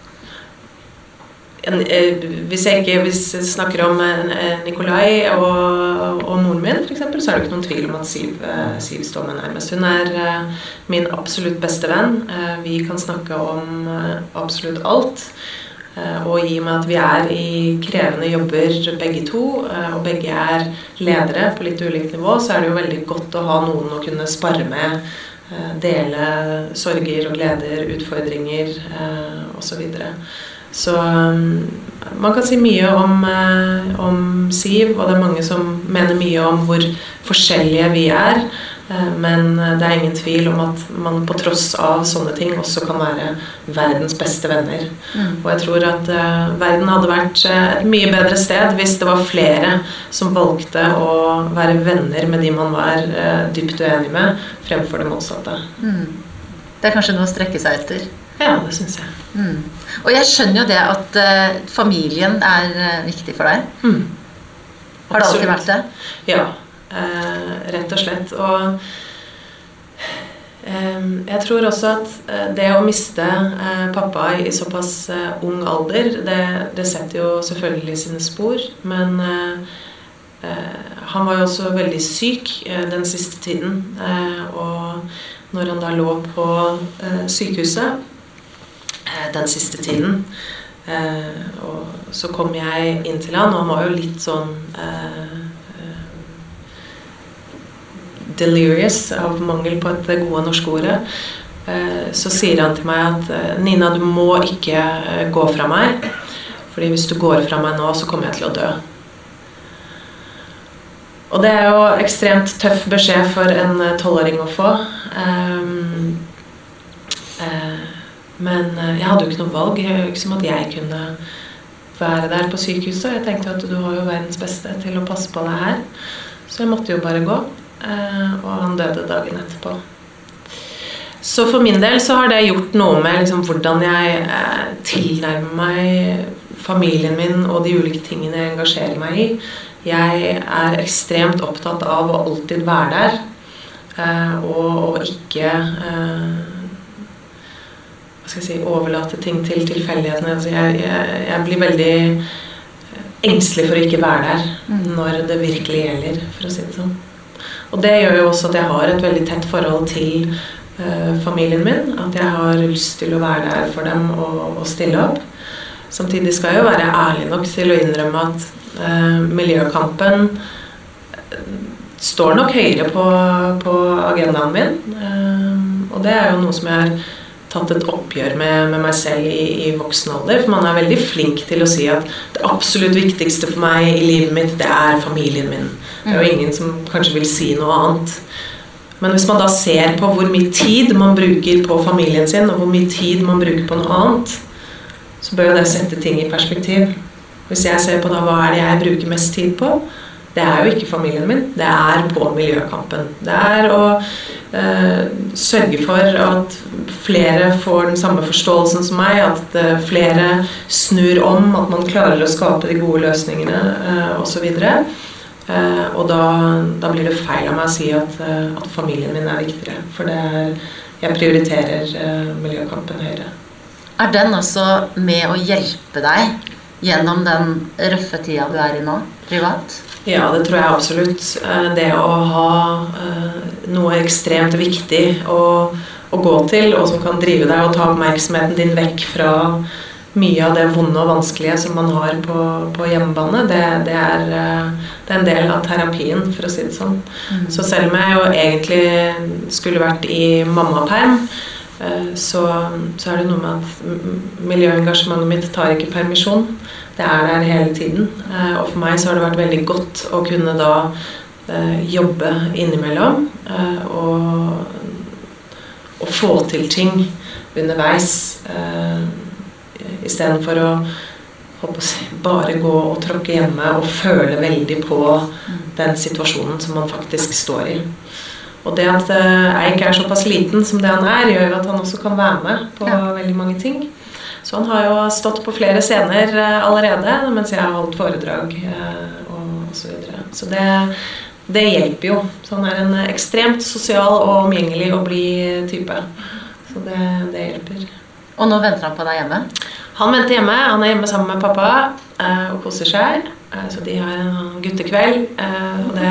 [1.63, 7.01] Eh, hvis jeg ikke hvis jeg snakker om eh, Nikolai og, og moren min, f.eks.,
[7.19, 9.73] så er det ikke noen tvil om at Siv, eh, Siv står meg nærmest.
[9.75, 10.53] Hun er
[10.91, 12.21] min absolutt beste venn.
[12.63, 13.89] Vi kan snakke om
[14.39, 15.25] absolutt alt.
[16.29, 17.47] Og i og med at vi er i
[17.83, 20.67] krevende jobber begge to, og begge er
[20.99, 24.03] ledere på litt ulikt nivå, så er det jo veldig godt å ha noen å
[24.03, 24.99] kunne spare med.
[25.81, 26.25] Dele
[26.77, 28.75] sorger og gleder, utfordringer
[29.57, 29.65] osv.
[29.65, 30.13] Så, videre.
[30.71, 31.67] Så um,
[32.21, 33.23] man kan si mye om,
[33.97, 34.19] om,
[34.53, 36.83] Siv, og det er mange som mener mye om hvor
[37.27, 38.43] forskjellige vi er.
[38.89, 42.55] Uh, men uh, det er ingen tvil om at man på tross av sånne ting
[42.57, 43.27] også kan være
[43.67, 44.87] verdens beste venner.
[45.13, 45.35] Mm.
[45.43, 46.09] Og jeg tror at
[46.59, 49.75] verden hadde vært et mye bedre sted hvis det var flere
[50.13, 51.11] som valgte å
[51.53, 53.05] være venner med de man var
[53.55, 55.59] dypt uenig med, fremfor det motsatte.
[55.83, 56.25] Mm.
[56.79, 58.07] Det er kanskje noe å strekke seg etter?
[58.39, 59.09] Ja, det syns jeg.
[59.35, 59.59] Mm.
[60.05, 63.65] Og jeg skjønner jo det at uh, familien er uh, viktig for deg.
[63.83, 64.05] Mm.
[65.09, 65.79] Har det alltid vært det?
[66.29, 68.33] Ja, uh, rett og slett.
[68.33, 68.79] Og
[71.29, 73.25] jeg tror også at det å miste
[73.95, 75.09] pappa i såpass
[75.45, 76.41] ung alder, det,
[76.77, 78.59] det, setter jo selvfølgelig sine spor.
[78.83, 79.17] Men
[81.13, 82.51] han var jo også veldig syk
[82.91, 83.83] den siste tiden.
[84.53, 85.09] og
[85.51, 86.47] når han da lå på
[87.27, 88.09] sykehuset
[89.09, 90.25] Eh, den siste tiden.
[90.87, 95.37] Eh, og så kom jeg inn til han, og han var jo litt sånn eh,
[98.39, 100.97] delirious av mangel på et gode norske ordet.
[102.17, 104.81] Så sier han til meg at Nina, du må ikke
[105.35, 106.07] gå fra meg.
[106.73, 108.69] Fordi hvis du går fra meg nå, så kommer jeg til å dø.
[111.29, 114.71] Og det er jo ekstremt tøff beskjed for en tolvåring å få.
[115.13, 116.15] Um,
[117.43, 117.85] uh,
[118.39, 119.77] men eh, jeg hadde jo ikke noe valg.
[119.77, 121.01] Det er jo ikke som at jeg kunne
[121.99, 123.17] være der på sykehuset.
[123.17, 125.81] Jeg tenkte at du har jo verdens beste til å passe på deg her.
[126.47, 127.35] Så jeg måtte jo bare gå.
[127.79, 129.77] Eh, og han døde dagen etterpå.
[131.21, 135.55] Så for min del så har det gjort noe med liksom hvordan jeg eh, tilnærmer
[135.59, 139.27] meg familien min og de ulike tingene jeg engasjerer meg i.
[139.87, 143.19] Jeg er ekstremt opptatt av å alltid være der.
[143.99, 146.29] Eh, og, og, ikke eh,
[148.19, 150.35] Hva skal jeg si overlate ting til tilfeldighetene.
[150.37, 151.93] Altså jeg, jeg, jeg, blir veldig
[153.27, 154.83] engstelig for å ikke være der mm.
[154.95, 156.93] når det virkelig gjelder, for å si det sånn.
[157.71, 160.29] Og det gjør jo også at jeg har et veldig tett forhold til
[160.79, 161.93] uh, familien min.
[162.01, 165.19] At jeg har lyst til å være der for dem og, og stille opp.
[165.89, 168.47] Samtidig skal jeg jo være ærlig nok til å innrømme at
[168.79, 171.53] uh, miljøkampen eh,
[171.99, 173.05] står nok høyere på,
[173.63, 173.77] på
[174.11, 174.77] agendaen min.
[174.93, 177.17] Uh, og det er jo noe som jeg har
[177.49, 180.43] tatt et oppgjør med, med meg selv i, i, voksen alder.
[180.43, 184.03] For man er veldig flink til å si at det absolutt viktigste for meg i
[184.05, 185.71] livet mitt, det er familien min.
[186.05, 188.15] Det er jo ingen som kanskje vil si noe annet.
[188.99, 192.61] Men hvis man da ser på hvor mye tid man bruker på familien sin, og
[192.61, 194.35] hvor mye tid man bruker på noe annet,
[195.23, 196.91] så bør jo det sette ting i perspektiv.
[197.49, 199.79] Hvis jeg ser på da hva er det jeg bruker mest tid på,
[200.35, 201.45] det er jo ikke familien min.
[201.57, 203.07] Det er på miljøkampen.
[203.25, 205.07] Det er å eh,
[205.37, 206.57] sørge for at
[207.05, 212.21] flere får den samme forståelsen som meg, at eh, flere snur om, at man klarer
[212.21, 214.45] å skape de gode løsningene eh, osv.
[215.49, 216.21] Eh, og da,
[216.77, 219.81] da, blir det feil av meg å si at, eh, at familien min er viktigere.
[219.97, 220.53] For er,
[221.01, 223.33] jeg prioriterer eh, miljøkampen høyere.
[223.99, 224.65] Er den også
[225.01, 226.53] med å hjelpe deg
[226.85, 227.55] gjennom den
[227.91, 229.81] røffe tida du er i nå, privat?
[230.07, 231.25] Ja, det tror jeg absolutt.
[231.43, 232.53] Eh, det å ha
[233.03, 233.35] eh,
[233.73, 235.41] noe ekstremt viktig å,
[236.09, 239.33] å, gå til, og som kan drive deg og ta oppmerksomheten din vekk fra
[240.19, 242.39] mye av det vonde og vanskelige som man har på,
[242.73, 246.65] på hjemmebane, det, det, er, eh, det, er, en del av terapien, for å si
[246.65, 246.97] det sånn.
[247.29, 247.45] Mm.
[247.53, 251.25] Så selv om jeg jo egentlig skulle vært i mammaperm,
[252.19, 252.41] så,
[252.99, 256.41] så er det noe med at miljøengasjementet mitt tar ikke permisjon
[256.99, 258.09] det er der hele tiden.
[258.27, 260.71] Eh, og for meg så har det vært veldig godt å kunne da
[261.47, 264.65] eh, jobbe innimellom eh, og,
[265.99, 267.05] og få til ting
[267.59, 268.11] underveis
[270.05, 270.67] istedenfor å
[272.23, 274.99] bare gå og tråkke hjemme og føle veldig på
[275.79, 277.79] den situasjonen som man faktisk står i.
[278.67, 281.99] Og det at Eik er såpass liten som det han er, gjør at han også
[282.03, 283.01] kan være med på ja.
[283.17, 283.81] veldig mange ting.
[284.49, 288.55] Så han har jo stått på flere scener eh, allerede mens jeg har holdt foredrag
[288.57, 289.75] eh, og osv.
[289.77, 290.23] Så, videre.
[290.33, 290.63] så det,
[291.53, 292.15] det hjelper jo.
[292.41, 295.99] Så han er en ekstremt sosial og omgjengelig og blid type.
[296.71, 296.97] Så det,
[297.35, 297.83] det, hjelper.
[298.39, 299.39] Og nå venter han på deg hjemme?
[300.01, 300.57] Han venter hjemme.
[300.71, 301.69] Han er hjemme sammen med pappa
[302.17, 303.29] eh, og koser seg.
[303.69, 305.29] Så de har en guttekveld.
[305.93, 306.09] Det,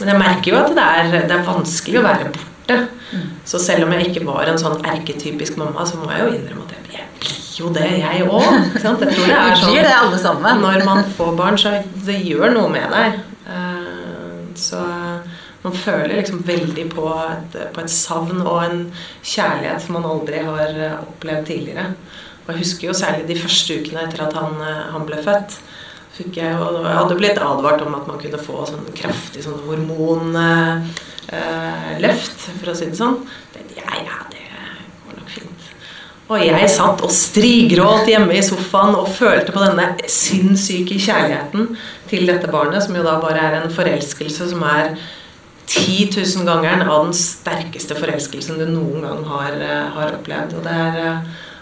[0.00, 2.82] men jeg merker jo at det er, det er vanskelig å være borte.
[3.14, 3.24] Mm.
[3.46, 6.66] Så selv om jeg ikke var en sånn erketypisk mamma, så må jeg jo innrømme
[6.66, 6.79] at jeg
[7.60, 8.42] jo det, jeg òg.
[8.74, 10.62] Jeg tror det er sånn det alle sammen.
[10.64, 11.68] Når man får barn, så
[12.06, 13.08] det gjør noe med deg.
[13.50, 14.80] Eh, så
[15.60, 20.38] man føler liksom veldig på et, på et savn og en kjærlighet som man aldri
[20.46, 20.70] har
[21.02, 21.86] opplevd tidligere.
[22.46, 24.52] Og jeg husker jo særlig de første ukene etter at han,
[24.94, 25.50] han ble født.
[26.16, 29.64] Fikk jeg, og jeg hadde blitt advart om at man kunne få sånn kraftig sånn
[29.68, 33.18] hormonløft, for å si det sånn.
[33.54, 34.40] Det, ja, ja, det
[36.30, 41.72] og jeg satt og strigråt hjemme i sofaen og følte på denne sinnssyke kjærligheten
[42.10, 44.94] til dette barnet, som jo da bare er en forelskelse som er
[45.66, 50.54] 10 000 gangeren av den sterkeste forelskelsen du noen gang har, eh, har opplevd.
[50.58, 51.18] Og det er, eh,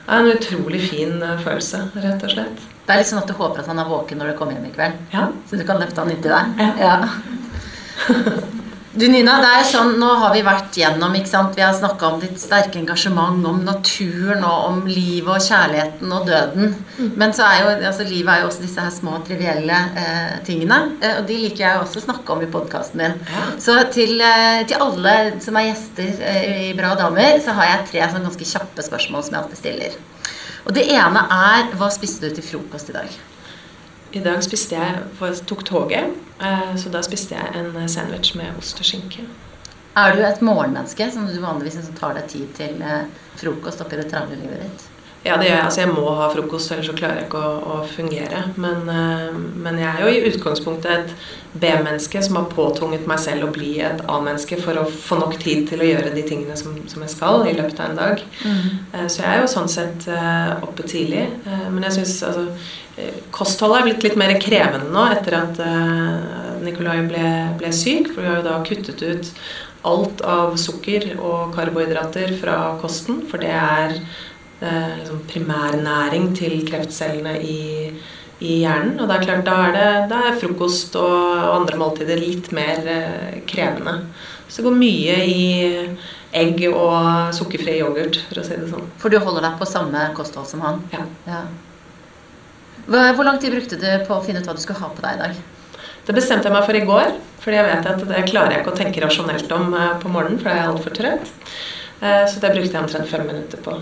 [0.09, 2.63] er, en utrolig fin eh, følelse, rett og slett.
[2.85, 4.69] Det er litt sånn at du håper at han er våken når du kommer hjem
[4.69, 5.01] i kveld?
[5.13, 5.29] Ja.
[5.49, 6.45] Så du kan løfte han inntil deg?
[6.61, 6.71] Ja.
[6.85, 8.57] ja.
[8.99, 11.53] Du Nina, det er sånn, Nå har vi vært gjennom ikke sant?
[11.55, 16.27] Vi har snakka om ditt sterke engasjement, om naturen og om livet og kjærligheten og
[16.27, 16.73] døden.
[16.97, 17.13] Mm.
[17.21, 20.81] Men så er jo, altså, livet er jo også disse her små, trivielle eh, tingene.
[20.99, 23.17] Eh, og de liker jeg også å snakke om i podkasten min.
[23.31, 23.47] Ja.
[23.63, 27.89] Så til, eh, til, alle som er gjester eh, i Bra damer, så har jeg
[27.93, 29.99] tre sånn ganske kjappe spørsmål som jeg alltid stiller.
[30.67, 33.19] Og det ene er Hva spiste du til frokost i dag?
[34.17, 38.81] I dag spiste jeg, tok toget, eh, så da spiste jeg en sandwich med ost
[38.81, 39.27] og skinke.
[39.99, 44.09] Er du et morgenmenneske som du vanligvis tar deg tid til eh, frokost oppi det
[44.13, 44.87] travle livet ditt?
[45.29, 45.65] Ja, det gjør jeg.
[45.67, 48.41] Altså, jeg må ha frokost, ellers så klarer jeg ikke å, å fungere.
[48.61, 51.13] Men, uh, men, jeg er jo i utgangspunktet et
[51.59, 55.67] B-menneske som har påtvunget meg selv å bli et A-menneske for å få nok tid
[55.71, 58.27] til å gjøre de tingene som, som jeg skal i løpet av en dag.
[58.43, 58.67] Mm.
[58.95, 61.27] Uh, så jeg er jo sånn sett uh, oppe tidlig.
[61.45, 62.51] men jeg syns altså
[63.31, 65.61] Kostholdet er blitt litt mer krevende nå etter at
[66.65, 67.29] Nicolai ble,
[67.61, 69.29] ble syk, for vi har jo da kuttet ut
[69.87, 74.09] alt av sukker og karbohydrater fra kosten, for det er eh,
[74.61, 77.61] liksom primærnæring til kreftcellene i,
[78.41, 78.97] i, hjernen.
[78.99, 82.83] Og det er klart, da er, det, da er frokost og andre måltider litt mer
[82.91, 84.01] eh, krevende.
[84.49, 85.47] Så det går mye i
[86.37, 88.89] egg og sukkerfri yoghurt, for å si det sånn.
[89.01, 90.83] For du holder deg på samme kosthold som han?
[90.93, 91.05] Ja.
[91.29, 91.45] ja.
[92.89, 95.17] Hvor lang tid brukte du på å finne ut hva du skulle ha på deg
[95.17, 95.41] i dag?
[96.09, 98.73] Det bestemte jeg meg for i går, fordi jeg vet at det klarer jeg ikke
[98.73, 101.33] å tenke rasjonelt om eh, på morgenen, for da er jeg altfor trøtt.
[102.01, 103.77] Eh, så det brukte jeg omtrent fem minutter på.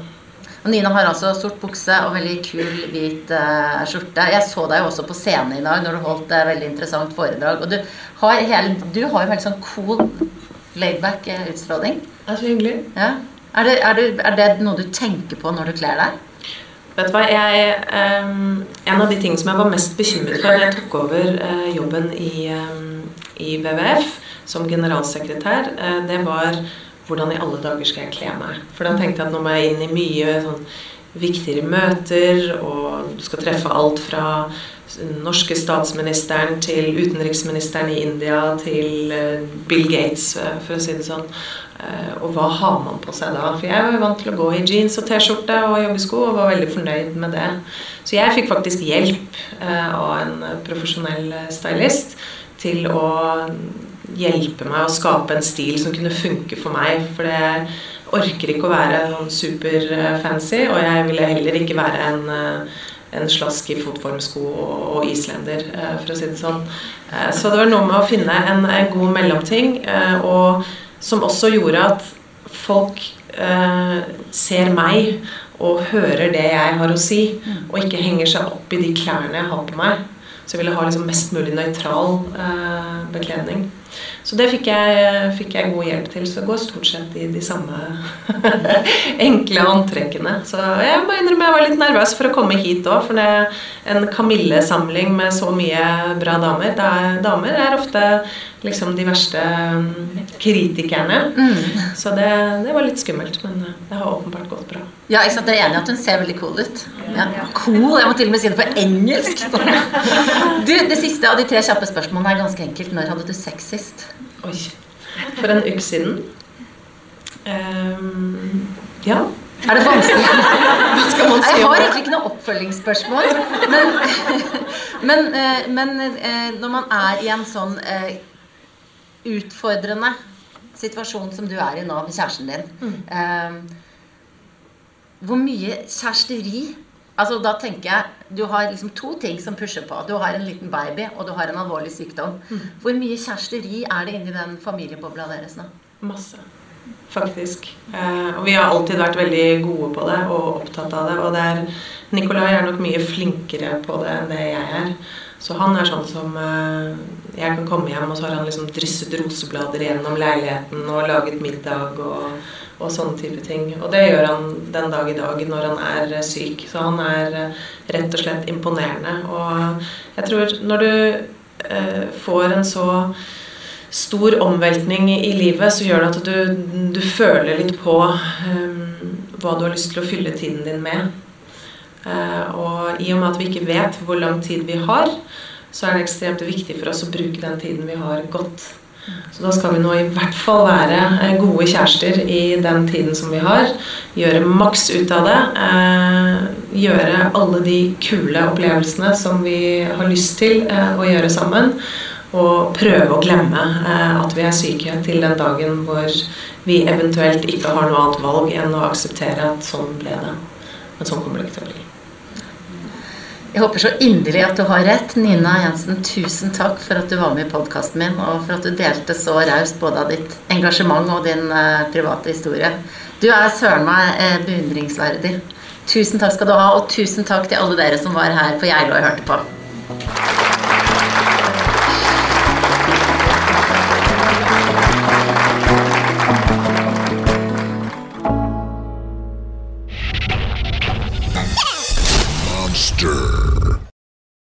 [0.65, 4.27] Og Nina har altså sort bukse og veldig kul hvit uh, skjorte.
[4.33, 7.15] Jeg så deg jo også på scenen i dag når du holdt et veldig interessant
[7.15, 7.63] foredrag.
[7.63, 7.79] Og du
[8.23, 10.05] har, hele, du har jo veldig sånn cool,
[10.81, 12.01] laidback utstråling.
[12.27, 12.77] Det er så hyggelig.
[12.97, 13.11] Ja.
[13.57, 16.17] Er, det, er, det, er det noe du tenker på når du kler deg?
[16.97, 17.73] Vet du hva, jeg,
[18.25, 21.39] um, En av de tingene som jeg var mest bekymret for da jeg tok over
[21.41, 23.03] uh, jobben i, um,
[23.37, 24.15] i, WWF
[24.49, 26.57] som generalsekretær, uh, det var
[27.07, 28.63] hvordan i alle dager skal jeg kle meg?
[28.77, 30.65] For da tenkte jeg at nå må jeg inn i mye sånn
[31.17, 34.25] viktigere møter, og du skal treffe alt fra
[35.25, 39.15] norske statsministeren til utenriksministeren i India til
[39.69, 40.35] Bill Gates,
[40.67, 41.25] for å si det sånn.
[41.77, 43.51] Eh, og hva har man på seg da?
[43.59, 46.39] For jeg var jo vant til å gå i jeans og T-skjorte og joggesko og
[46.39, 47.49] var veldig fornøyd med det.
[48.07, 52.17] Så jeg fikk faktisk hjelp eh, av en profesjonell stylist
[52.63, 53.05] til å
[54.15, 57.09] hjelpe meg å skape en stil som kunne funke for meg.
[57.17, 57.67] For jeg
[58.17, 62.83] orker ikke å være sånn superfancy, og jeg ville heller ikke være en eh,
[63.17, 65.63] en slask i fotformsko og, og islender,
[66.03, 66.59] for å si det sånn.
[67.33, 69.79] Så det var noe med å finne en, en god mellomting.
[70.27, 70.67] og
[71.01, 72.05] som også gjorde at
[72.51, 73.01] folk
[73.37, 73.99] eh,
[74.35, 75.23] ser meg
[75.57, 77.71] og hører det jeg har å si, mm.
[77.71, 80.05] og ikke henger seg opp i de klærne jeg har på meg.
[80.45, 83.67] Så jeg ville ha liksom mest mulig nøytral eh, bekledning.
[84.27, 86.27] Så det fikk jeg, fikk jeg, god hjelp til.
[86.27, 87.79] Så det går stort sett i de samme
[89.29, 90.41] enkle antrekkene.
[90.49, 93.27] Så jeg må innrømme jeg var litt nervøs for å komme hit òg, for det
[93.27, 96.75] er en Kamille-samling med så mye bra damer.
[96.79, 96.91] Da,
[97.23, 98.03] damer er ofte
[98.67, 101.21] liksom de verste mm, kritikerne.
[101.37, 101.95] Mm.
[101.97, 102.29] Så det,
[102.67, 104.83] det, var litt skummelt, men eh, det har åpenbart gått bra.
[105.09, 105.51] Ja, ikke sant?
[105.53, 106.85] Jeg er enig i at hun ser veldig cool ut.
[107.17, 107.29] Ja.
[107.57, 107.97] Cool!
[108.01, 109.47] Jeg må til og med si det på engelsk.
[110.67, 112.93] Du, Det siste av de tre kjappe spørsmålene er ganske enkelt.
[112.97, 114.07] Når hadde du sex sist?
[114.47, 114.57] Oi.
[115.39, 116.21] For en uke siden.
[117.47, 118.67] Um,
[119.07, 119.25] ja.
[119.65, 120.25] Er det vanskelig?
[120.27, 121.53] Hva skal man si?
[121.55, 123.29] Jeg har egentlig ikke noe oppfølgingsspørsmål.
[123.73, 123.93] Men,
[125.09, 127.79] men, eh, men, eh, når man er i en sånn
[129.27, 130.15] utfordrende
[130.77, 132.67] situasjon som du er i nå med kjæresten din.
[132.81, 132.97] Mm.
[133.11, 133.61] Um,
[135.27, 136.67] hvor mye kjæresteri
[137.17, 139.95] Altså Da tenker jeg du har liksom to ting som pusher på.
[140.09, 142.41] Du har en liten baby, og du har en alvorlig sykdom.
[142.51, 142.61] Mm.
[142.83, 145.65] Hvor mye kjæresteri er det inni den familiebobla deres nå?
[146.01, 146.43] Masse.
[147.09, 147.69] Faktisk.
[147.95, 151.17] Eh, og vi har alltid vært veldig gode på det og opptatt av det.
[151.23, 151.63] Og det er,
[152.19, 154.91] Nikolai er nok mye flinkere på det enn det jeg er.
[155.39, 156.95] Så han er sånn som eh,
[157.37, 161.43] Jeg kan komme hjem, og så har han liksom drysset roseblader gjennom leiligheten og laget
[161.45, 162.39] middag og,
[162.81, 163.75] og sånne type ting.
[163.77, 166.65] Og det gjør han den dag i dag når han er eh, syk.
[166.71, 167.65] Så han er eh,
[167.97, 169.19] rett og slett imponerende.
[169.29, 169.85] Og
[170.17, 170.93] jeg tror når du
[171.69, 172.87] eh, får en så
[173.97, 179.05] stor omveltning i livet, så gjør det at du, du føler litt på eh,
[179.41, 181.13] hva du har lyst til å fylle tiden din med.
[182.07, 185.11] Eh, og i og med at vi ikke vet hvor lang tid vi har,
[185.75, 188.69] så er det ekstremt viktig for oss å bruke den tiden vi har, godt.
[189.35, 193.15] Så da skal vi nå i hvert fall være eh, gode kjærester i den tiden
[193.19, 193.71] som vi har.
[194.19, 195.39] Gjøre maks ut av det.
[195.67, 196.33] Eh,
[196.87, 201.73] gjøre alle de kule opplevelsene som vi har lyst til å gjøre sammen.
[202.37, 206.11] Og prøve å glemme at vi er syke til den dagen hvor
[206.67, 210.37] vi eventuelt ikke har noe annet valg enn å akseptere at sånn ble det.
[210.99, 211.86] Men sånn kommer det ikke til å bli.
[213.57, 215.15] Jeg håper så inderlig at du har rett.
[215.17, 218.67] Nina Jensen, tusen takk for at du var med i podkasten min, og for at
[218.69, 222.69] du delte så raust både av ditt engasjement og din uh, private historie.
[223.23, 225.39] Du er søren meg uh, beundringsverdig.
[225.89, 228.69] Tusen takk skal du ha, og tusen takk til alle dere som var her på
[228.69, 230.86] Geilo og hørte på.